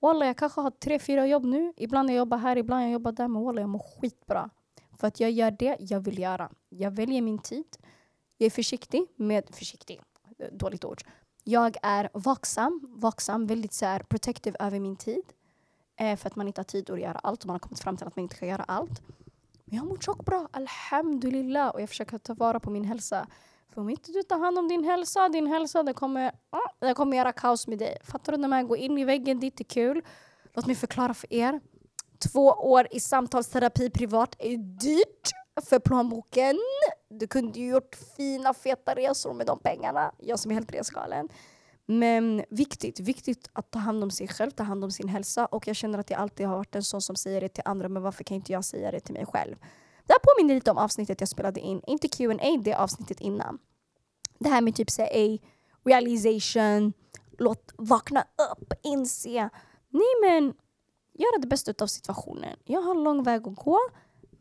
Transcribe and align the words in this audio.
Walla, 0.00 0.26
jag 0.26 0.36
kanske 0.36 0.60
har 0.60 0.70
tre, 0.70 0.98
fyra 0.98 1.26
jobb 1.26 1.44
nu. 1.44 1.72
Ibland 1.76 2.10
jag 2.10 2.16
jobbar 2.16 2.38
här, 2.38 2.56
ibland 2.56 2.84
jag 2.84 2.90
jobbar 2.90 3.12
där. 3.12 3.28
Men 3.28 3.42
walla, 3.42 3.60
jag 3.60 3.70
mår 3.70 4.00
skitbra. 4.00 4.50
För 4.98 5.06
att 5.06 5.20
jag 5.20 5.30
gör 5.30 5.50
det 5.50 5.76
jag 5.80 6.00
vill 6.00 6.18
göra. 6.18 6.50
Jag 6.68 6.90
väljer 6.90 7.22
min 7.22 7.38
tid. 7.38 7.76
Jag 8.36 8.46
är 8.46 8.50
försiktig 8.50 9.06
med... 9.16 9.44
Försiktig? 9.54 10.00
Dåligt 10.52 10.84
ord. 10.84 11.02
Jag 11.44 11.76
är 11.82 12.10
vaksam. 12.12 12.80
Vaksam, 12.88 13.46
väldigt 13.46 13.72
så 13.72 13.86
här, 13.86 14.02
protective 14.02 14.56
över 14.60 14.80
min 14.80 14.96
tid. 14.96 15.22
Eh, 15.96 16.16
för 16.16 16.26
att 16.26 16.36
man 16.36 16.46
inte 16.46 16.58
har 16.58 16.64
tid 16.64 16.90
att 16.90 17.00
göra 17.00 17.18
allt 17.18 17.40
och 17.40 17.46
man 17.46 17.54
har 17.54 17.58
kommit 17.58 17.80
fram 17.80 17.96
till 17.96 18.06
att 18.06 18.16
man 18.16 18.22
inte 18.22 18.36
kan 18.36 18.48
göra 18.48 18.62
allt. 18.62 19.02
Men 19.64 19.76
jag 19.76 19.86
mår 19.86 19.96
tjockt 19.96 20.24
bra, 20.24 20.48
alhamdulillah. 20.50 21.68
Och 21.68 21.80
jag 21.80 21.88
försöker 21.88 22.18
ta 22.18 22.34
vara 22.34 22.60
på 22.60 22.70
min 22.70 22.84
hälsa. 22.84 23.26
För 23.74 23.80
om 23.80 23.90
inte 23.90 24.12
du 24.12 24.22
tar 24.22 24.38
hand 24.38 24.58
om 24.58 24.68
din 24.68 24.84
hälsa, 24.84 25.28
din 25.28 25.46
hälsa 25.46 25.82
det 25.82 25.92
kommer, 25.92 26.32
ah, 26.50 26.86
det 26.86 26.94
kommer 26.94 27.16
göra 27.16 27.32
kaos 27.32 27.66
med 27.66 27.78
dig. 27.78 27.98
Fattar 28.04 28.32
du? 28.32 28.38
När 28.38 28.48
man 28.48 28.68
går 28.68 28.78
in 28.78 28.98
i 28.98 29.04
väggen 29.04 29.40
det 29.40 29.44
är 29.44 29.46
inte 29.46 29.64
kul. 29.64 30.02
Låt 30.54 30.66
mig 30.66 30.76
förklara 30.76 31.14
för 31.14 31.32
er. 31.32 31.60
Två 32.32 32.46
år 32.46 32.88
i 32.90 33.00
samtalsterapi 33.00 33.90
privat 33.90 34.36
är 34.38 34.56
dyrt 34.56 35.30
för 35.60 35.78
plånboken. 35.78 36.58
Du 37.08 37.26
kunde 37.26 37.58
ju 37.58 37.70
gjort 37.70 37.96
fina 38.16 38.54
feta 38.54 38.94
resor 38.94 39.34
med 39.34 39.46
de 39.46 39.58
pengarna. 39.58 40.14
Jag 40.18 40.38
som 40.38 40.50
är 40.50 40.54
helt 40.54 40.72
resgalen. 40.72 41.28
Men 41.86 42.44
viktigt, 42.50 43.00
viktigt 43.00 43.50
att 43.52 43.70
ta 43.70 43.78
hand 43.78 44.02
om 44.04 44.10
sig 44.10 44.28
själv, 44.28 44.50
ta 44.50 44.62
hand 44.62 44.84
om 44.84 44.90
sin 44.90 45.08
hälsa. 45.08 45.46
Och 45.46 45.66
jag 45.68 45.76
känner 45.76 45.98
att 45.98 46.10
jag 46.10 46.20
alltid 46.20 46.46
har 46.46 46.56
varit 46.56 46.74
en 46.74 46.82
sån 46.82 47.02
som 47.02 47.16
säger 47.16 47.40
det 47.40 47.48
till 47.48 47.62
andra, 47.66 47.88
men 47.88 48.02
varför 48.02 48.24
kan 48.24 48.34
inte 48.34 48.52
jag 48.52 48.64
säga 48.64 48.90
det 48.90 49.00
till 49.00 49.14
mig 49.14 49.26
själv? 49.26 49.56
Det 50.06 50.12
här 50.12 50.20
påminner 50.22 50.54
lite 50.54 50.70
om 50.70 50.78
avsnittet 50.78 51.20
jag 51.20 51.28
spelade 51.28 51.60
in, 51.60 51.82
inte 51.86 52.08
Q&A 52.08 52.60
det 52.64 52.74
avsnittet 52.74 53.20
innan. 53.20 53.58
Det 54.38 54.48
här 54.48 54.60
med 54.60 54.74
typ 54.74 54.90
säga 54.90 55.38
realization, 55.84 56.92
låt 57.38 57.72
vakna 57.76 58.20
upp, 58.20 58.72
inse. 58.82 59.50
Nej 59.88 60.14
men, 60.22 60.54
göra 61.14 61.38
det 61.40 61.46
bästa 61.46 61.74
av 61.80 61.86
situationen. 61.86 62.56
Jag 62.64 62.82
har 62.82 62.94
en 62.94 63.04
lång 63.04 63.22
väg 63.22 63.48
att 63.48 63.56
gå. 63.56 63.78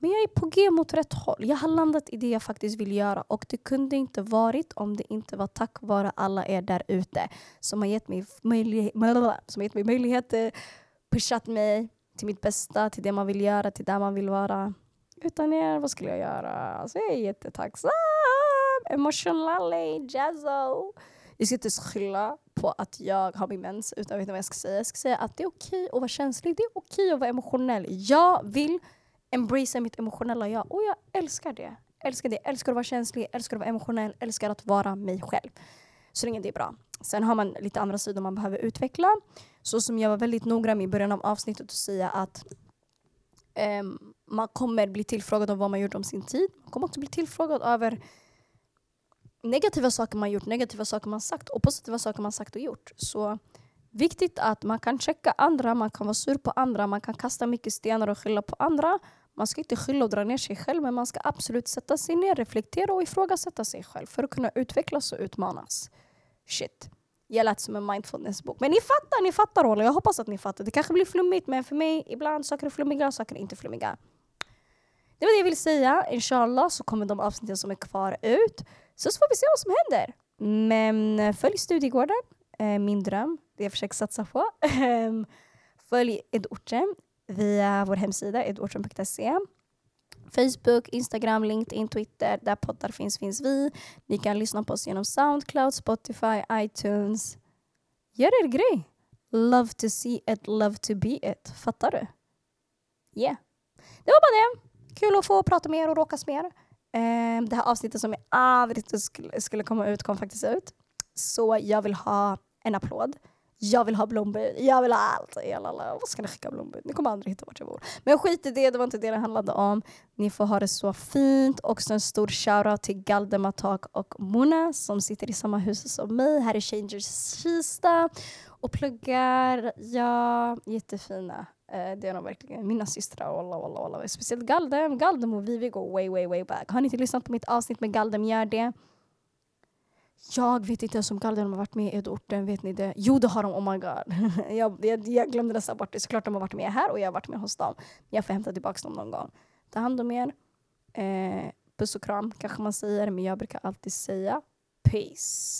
Men 0.02 0.12
jag 0.12 0.24
är 0.24 0.28
på 0.28 0.45
G 0.45 0.72
mot 0.72 0.93
rätt 0.93 1.14
håll. 1.14 1.36
Jag 1.39 1.58
har 1.58 1.68
landat 1.68 2.10
i 2.10 2.18
det 2.18 2.30
jag 2.30 2.43
faktiskt 2.43 2.80
vill 2.80 2.91
göra 2.91 3.22
och 3.22 3.45
det 3.49 3.58
kunde 3.58 3.95
inte 3.95 4.22
varit 4.22 4.74
om 4.76 4.97
det 4.97 5.14
inte 5.14 5.38
var 5.38 5.47
tack 5.47 5.78
vare 5.82 6.12
alla 6.16 6.47
er 6.47 6.62
där 6.62 6.84
ute 6.88 7.30
som 7.60 7.82
har 7.82 7.88
gett 7.89 8.08
mig, 8.08 8.26
möjlighet, 8.41 8.93
som 9.47 9.60
har 9.60 9.64
gett 9.64 9.74
mig 9.74 9.84
möjligheter, 9.84 10.52
pushat 11.12 11.47
mig 11.47 11.89
till 12.18 12.28
mitt 12.28 12.41
bästa, 12.41 12.89
till 12.89 13.04
det 13.04 13.12
man 13.12 13.28
vill 13.28 13.41
göra, 13.41 13.72
till 13.72 13.86
där 13.86 13.99
man 13.99 14.14
vill 14.14 14.30
vara. 14.30 14.74
Utan 15.16 15.54
er, 15.54 15.80
vad 15.80 15.91
skulle 15.91 16.10
jag 16.10 16.20
göra? 16.20 16.74
Alltså 16.74 16.97
jag 16.97 17.12
är 17.12 17.18
jättetacksam. 17.18 17.91
Emotionally, 18.89 20.08
jazzo. 20.10 20.93
Jag 21.38 21.47
ska 21.47 21.56
inte 21.56 21.70
skylla 21.70 22.38
på 22.54 22.72
att 22.78 22.99
jag 22.99 23.36
har 23.36 23.47
min 23.47 23.62
mens, 23.62 23.93
utan 23.97 24.20
vet 24.20 24.28
vad 24.28 24.38
jag 24.38 24.45
ska 24.45 24.54
säga? 24.54 24.78
Jag 24.78 24.86
ska 24.86 24.97
säga 24.97 25.18
att 25.18 25.38
det 25.38 25.43
är 25.43 25.47
okej 25.47 25.89
att 25.93 25.99
vara 25.99 26.08
känslig, 26.08 26.58
det 26.58 26.64
är 26.64 26.70
okej 26.74 27.12
att 27.12 27.20
vara 27.20 27.30
emotionell. 27.30 27.86
Jag 27.89 28.41
vill 28.43 28.80
embracea 29.32 29.82
mitt 29.82 29.99
emotionella 29.99 30.49
jag 30.49 30.71
och 30.71 30.82
jag 30.84 31.21
älskar 31.21 31.53
det. 31.53 31.75
Älskar 32.03 32.29
det. 32.29 32.36
Älskar 32.38 32.71
att 32.71 32.75
vara 32.75 32.84
känslig, 32.84 33.27
älskar 33.32 33.57
att 33.57 33.59
vara 33.59 33.69
emotionell, 33.69 34.15
älskar 34.19 34.49
att 34.49 34.65
vara 34.65 34.95
mig 34.95 35.21
själv. 35.21 35.49
Så 36.11 36.25
länge 36.25 36.39
det 36.39 36.49
är 36.49 36.53
bra. 36.53 36.75
Sen 37.01 37.23
har 37.23 37.36
man 37.36 37.55
lite 37.59 37.82
andra 37.82 37.97
sidor 37.97 38.21
man 38.21 38.36
behöver 38.36 38.57
utveckla. 38.57 39.15
Så 39.61 39.82
som 39.82 39.99
jag 39.99 40.09
var 40.09 40.17
väldigt 40.17 40.45
noggrann 40.45 40.77
med 40.77 40.86
i 40.86 40.88
början 40.88 41.11
av 41.11 41.21
avsnittet 41.25 41.65
att 41.65 41.71
säga 41.71 42.09
att 42.09 42.45
um, 43.82 44.13
man 44.27 44.47
kommer 44.47 44.88
bli 44.88 45.03
tillfrågad 45.03 45.49
om 45.49 45.57
vad 45.57 45.71
man 45.71 45.79
gjort 45.79 45.95
om 45.95 46.03
sin 46.03 46.21
tid. 46.21 46.49
Man 46.63 46.71
kommer 46.71 46.88
också 46.88 46.99
bli 46.99 47.09
tillfrågad 47.09 47.61
över 47.61 47.99
negativa 49.43 49.91
saker 49.91 50.17
man 50.17 50.32
gjort, 50.32 50.45
negativa 50.45 50.86
saker 50.86 51.09
man 51.09 51.21
sagt 51.21 51.49
och 51.49 51.63
positiva 51.63 51.99
saker 51.99 52.21
man 52.21 52.32
sagt 52.32 52.55
och 52.55 52.61
gjort. 52.61 52.91
Så 52.95 53.38
viktigt 53.91 54.39
att 54.39 54.63
man 54.63 54.79
kan 54.79 54.99
checka 54.99 55.34
andra, 55.38 55.75
man 55.75 55.89
kan 55.89 56.07
vara 56.07 56.13
sur 56.13 56.38
på 56.38 56.51
andra, 56.51 56.88
man 56.88 57.01
kan 57.01 57.13
kasta 57.13 57.47
mycket 57.47 57.73
stenar 57.73 58.07
och 58.07 58.17
skylla 58.17 58.41
på 58.41 58.55
andra. 58.59 58.99
Man 59.41 59.47
ska 59.47 59.61
inte 59.61 59.75
skylla 59.75 60.05
och 60.05 60.11
dra 60.11 60.23
ner 60.23 60.37
sig 60.37 60.55
själv 60.55 60.81
men 60.81 60.93
man 60.93 61.05
ska 61.05 61.19
absolut 61.23 61.67
sätta 61.67 61.97
sig 61.97 62.15
ner, 62.15 62.35
reflektera 62.35 62.93
och 62.93 63.03
ifrågasätta 63.03 63.65
sig 63.65 63.83
själv 63.83 64.05
för 64.05 64.23
att 64.23 64.29
kunna 64.29 64.51
utvecklas 64.55 65.11
och 65.11 65.19
utmanas. 65.19 65.89
Shit. 66.47 66.89
Jag 67.27 67.43
lät 67.45 67.59
som 67.59 67.75
en 67.75 67.85
mindfulnessbok. 67.85 68.59
Men 68.59 68.71
ni 68.71 68.81
fattar, 68.81 69.23
ni 69.23 69.31
fattar 69.31 69.63
rollen. 69.63 69.85
Jag 69.85 69.93
hoppas 69.93 70.19
att 70.19 70.27
ni 70.27 70.37
fattar. 70.37 70.63
Det 70.63 70.71
kanske 70.71 70.93
blir 70.93 71.05
flummigt 71.05 71.47
men 71.47 71.63
för 71.63 71.75
mig 71.75 72.03
ibland 72.07 72.45
saker 72.45 72.65
är 72.65 72.69
flummiga, 72.69 73.11
saker 73.11 73.35
är 73.35 73.39
inte 73.39 73.55
flummiga. 73.55 73.97
Det 75.17 75.25
var 75.25 75.33
det 75.33 75.37
jag 75.37 75.43
ville 75.43 75.55
säga. 75.55 76.05
Inshallah 76.11 76.69
så 76.69 76.83
kommer 76.83 77.05
de 77.05 77.19
avsnitten 77.19 77.57
som 77.57 77.71
är 77.71 77.75
kvar 77.75 78.17
ut. 78.21 78.61
Så, 78.95 79.09
får 79.09 79.29
vi 79.29 79.35
se 79.35 79.45
vad 79.51 79.59
som 79.59 79.73
händer. 79.83 80.13
Men 80.77 81.19
eh, 81.19 81.35
följ 81.35 81.57
Studiegården, 81.57 82.21
eh, 82.59 82.79
min 82.79 83.03
dröm, 83.03 83.37
det 83.57 83.63
jag 83.63 83.71
försöker 83.71 83.95
satsa 83.95 84.25
på. 84.25 84.45
Ehm, 84.61 85.25
följ 85.89 86.21
Edorten 86.31 86.95
via 87.32 87.86
vår 87.86 87.95
hemsida 87.95 88.45
edwardson.se. 88.45 89.39
Facebook, 90.32 90.88
Instagram, 90.88 91.43
LinkedIn, 91.43 91.88
Twitter. 91.88 92.39
Där 92.41 92.55
poddar 92.55 92.89
finns, 92.89 93.17
finns 93.17 93.41
vi. 93.41 93.71
Ni 94.05 94.17
kan 94.17 94.39
lyssna 94.39 94.63
på 94.63 94.73
oss 94.73 94.88
genom 94.88 95.05
Soundcloud, 95.05 95.73
Spotify, 95.73 96.43
iTunes. 96.51 97.38
Gör 98.13 98.43
er 98.43 98.47
grej. 98.47 98.88
Love 99.32 99.67
to 99.67 99.89
see 99.89 100.21
it, 100.27 100.47
love 100.47 100.75
to 100.75 100.95
be 100.95 101.32
it. 101.32 101.53
Fattar 101.55 101.91
du? 101.91 102.07
Yeah. 103.21 103.36
Det 104.03 104.11
var 104.11 104.21
bara 104.21 104.61
det. 104.61 104.69
Kul 104.95 105.15
att 105.19 105.25
få 105.25 105.43
prata 105.43 105.69
med 105.69 105.79
er 105.79 105.89
och 105.89 105.95
råkas 105.95 106.27
med 106.27 106.36
er. 106.36 106.51
Ehm, 106.93 107.49
det 107.49 107.55
här 107.55 107.63
avsnittet 107.63 108.01
som 108.01 108.11
jag 108.11 108.21
aldrig 108.29 108.86
skulle 109.38 109.63
komma 109.63 109.88
ut 109.88 110.03
kom 110.03 110.17
faktiskt 110.17 110.43
ut. 110.43 110.73
Så 111.13 111.57
jag 111.61 111.82
vill 111.82 111.93
ha 111.93 112.38
en 112.63 112.75
applåd. 112.75 113.15
Jag 113.64 113.86
vill 113.86 113.95
ha 113.95 114.05
blombud, 114.05 114.55
jag 114.57 114.82
vill 114.82 114.91
ha 114.91 114.99
allt. 114.99 115.38
Jalala. 115.49 115.93
Vad 115.93 116.07
ska 116.07 116.22
ni 116.22 116.28
skicka 116.28 116.51
blombud? 116.51 116.82
Ni 116.86 116.93
kommer 116.93 117.09
aldrig 117.09 117.32
hitta 117.32 117.45
vart 117.45 117.59
jag 117.59 117.68
bor. 117.70 117.82
Men 118.03 118.20
skit 118.20 118.45
i 118.45 118.51
det, 118.51 118.70
det 118.70 118.78
var 118.78 118.86
inte 118.86 118.97
det 118.97 119.12
det 119.12 119.18
handlade 119.18 119.51
om. 119.51 119.82
Ni 120.16 120.30
får 120.30 120.45
ha 120.45 120.59
det 120.59 120.68
så 120.68 120.93
fint. 120.93 121.59
Också 121.64 121.93
en 121.93 121.99
stor 121.99 122.28
shoutout 122.28 122.82
till 122.82 123.03
Galdematak 123.03 123.86
och 123.91 124.20
Mona 124.20 124.74
som 124.74 125.01
sitter 125.01 125.30
i 125.30 125.34
samma 125.34 125.57
hus 125.57 125.93
som 125.93 126.16
mig 126.16 126.39
här 126.39 126.55
i 126.55 126.62
Changers 126.62 127.36
Kista. 127.43 128.09
Och 128.47 128.72
pluggar, 128.72 129.72
ja, 129.76 130.57
jättefina. 130.66 131.45
Eh, 131.72 131.97
det 131.97 132.07
är 132.07 132.14
de 132.14 132.24
verkligen 132.24 132.68
mina 132.68 132.86
systrar. 132.86 133.34
walla 133.36 133.59
walla 133.59 133.80
walla. 133.80 134.07
Speciellt 134.07 134.45
Galdem. 134.45 134.97
Galdem 134.97 135.34
och 135.34 135.47
Vivi 135.47 135.70
går 135.70 135.91
way, 135.91 136.09
way, 136.09 136.28
way 136.28 136.43
back. 136.43 136.72
Har 136.72 136.82
ni 136.82 136.86
inte 136.86 136.97
lyssnat 136.97 137.24
på 137.24 137.32
mitt 137.32 137.45
avsnitt 137.45 137.80
med 137.80 137.93
Galdem, 137.93 138.24
gör 138.24 138.45
det. 138.45 138.74
Jag 140.30 140.65
vet 140.65 140.84
inte 140.84 140.97
ens 140.97 141.11
om 141.11 141.19
Galdem 141.19 141.51
har 141.51 141.57
varit 141.57 141.76
med 141.76 141.93
i 141.93 141.97
Edorten, 141.97 142.45
vet 142.45 142.63
ni 142.63 142.74
det? 142.74 142.93
Jo 142.95 143.19
det 143.19 143.28
har 143.28 143.43
de, 143.43 143.51
oh 143.51 143.72
my 143.72 143.78
god. 143.78 144.32
jag, 144.57 144.86
jag, 144.86 145.07
jag 145.07 145.32
glömde 145.32 145.53
nästan 145.53 145.78
bort 145.78 145.91
det. 145.93 145.99
Såklart 145.99 146.26
de 146.26 146.34
har 146.34 146.41
varit 146.41 146.53
med 146.53 146.74
här 146.74 146.91
och 146.91 146.99
jag 146.99 147.07
har 147.07 147.11
varit 147.11 147.28
med 147.28 147.39
hos 147.39 147.55
dem. 147.55 147.76
Jag 148.09 148.26
får 148.26 148.34
hämta 148.34 148.53
tillbaka 148.53 148.80
dem 148.84 148.93
någon 148.93 149.11
gång. 149.11 149.32
Ta 149.69 149.80
hand 149.80 150.01
om 150.01 150.11
er. 150.11 150.34
Eh, 150.93 151.51
puss 151.78 151.95
och 151.95 152.03
kram 152.03 152.32
kanske 152.38 152.61
man 152.61 152.74
säger, 152.74 153.09
men 153.09 153.24
jag 153.24 153.38
brukar 153.38 153.59
alltid 153.63 153.93
säga 153.93 154.41
peace. 154.84 155.59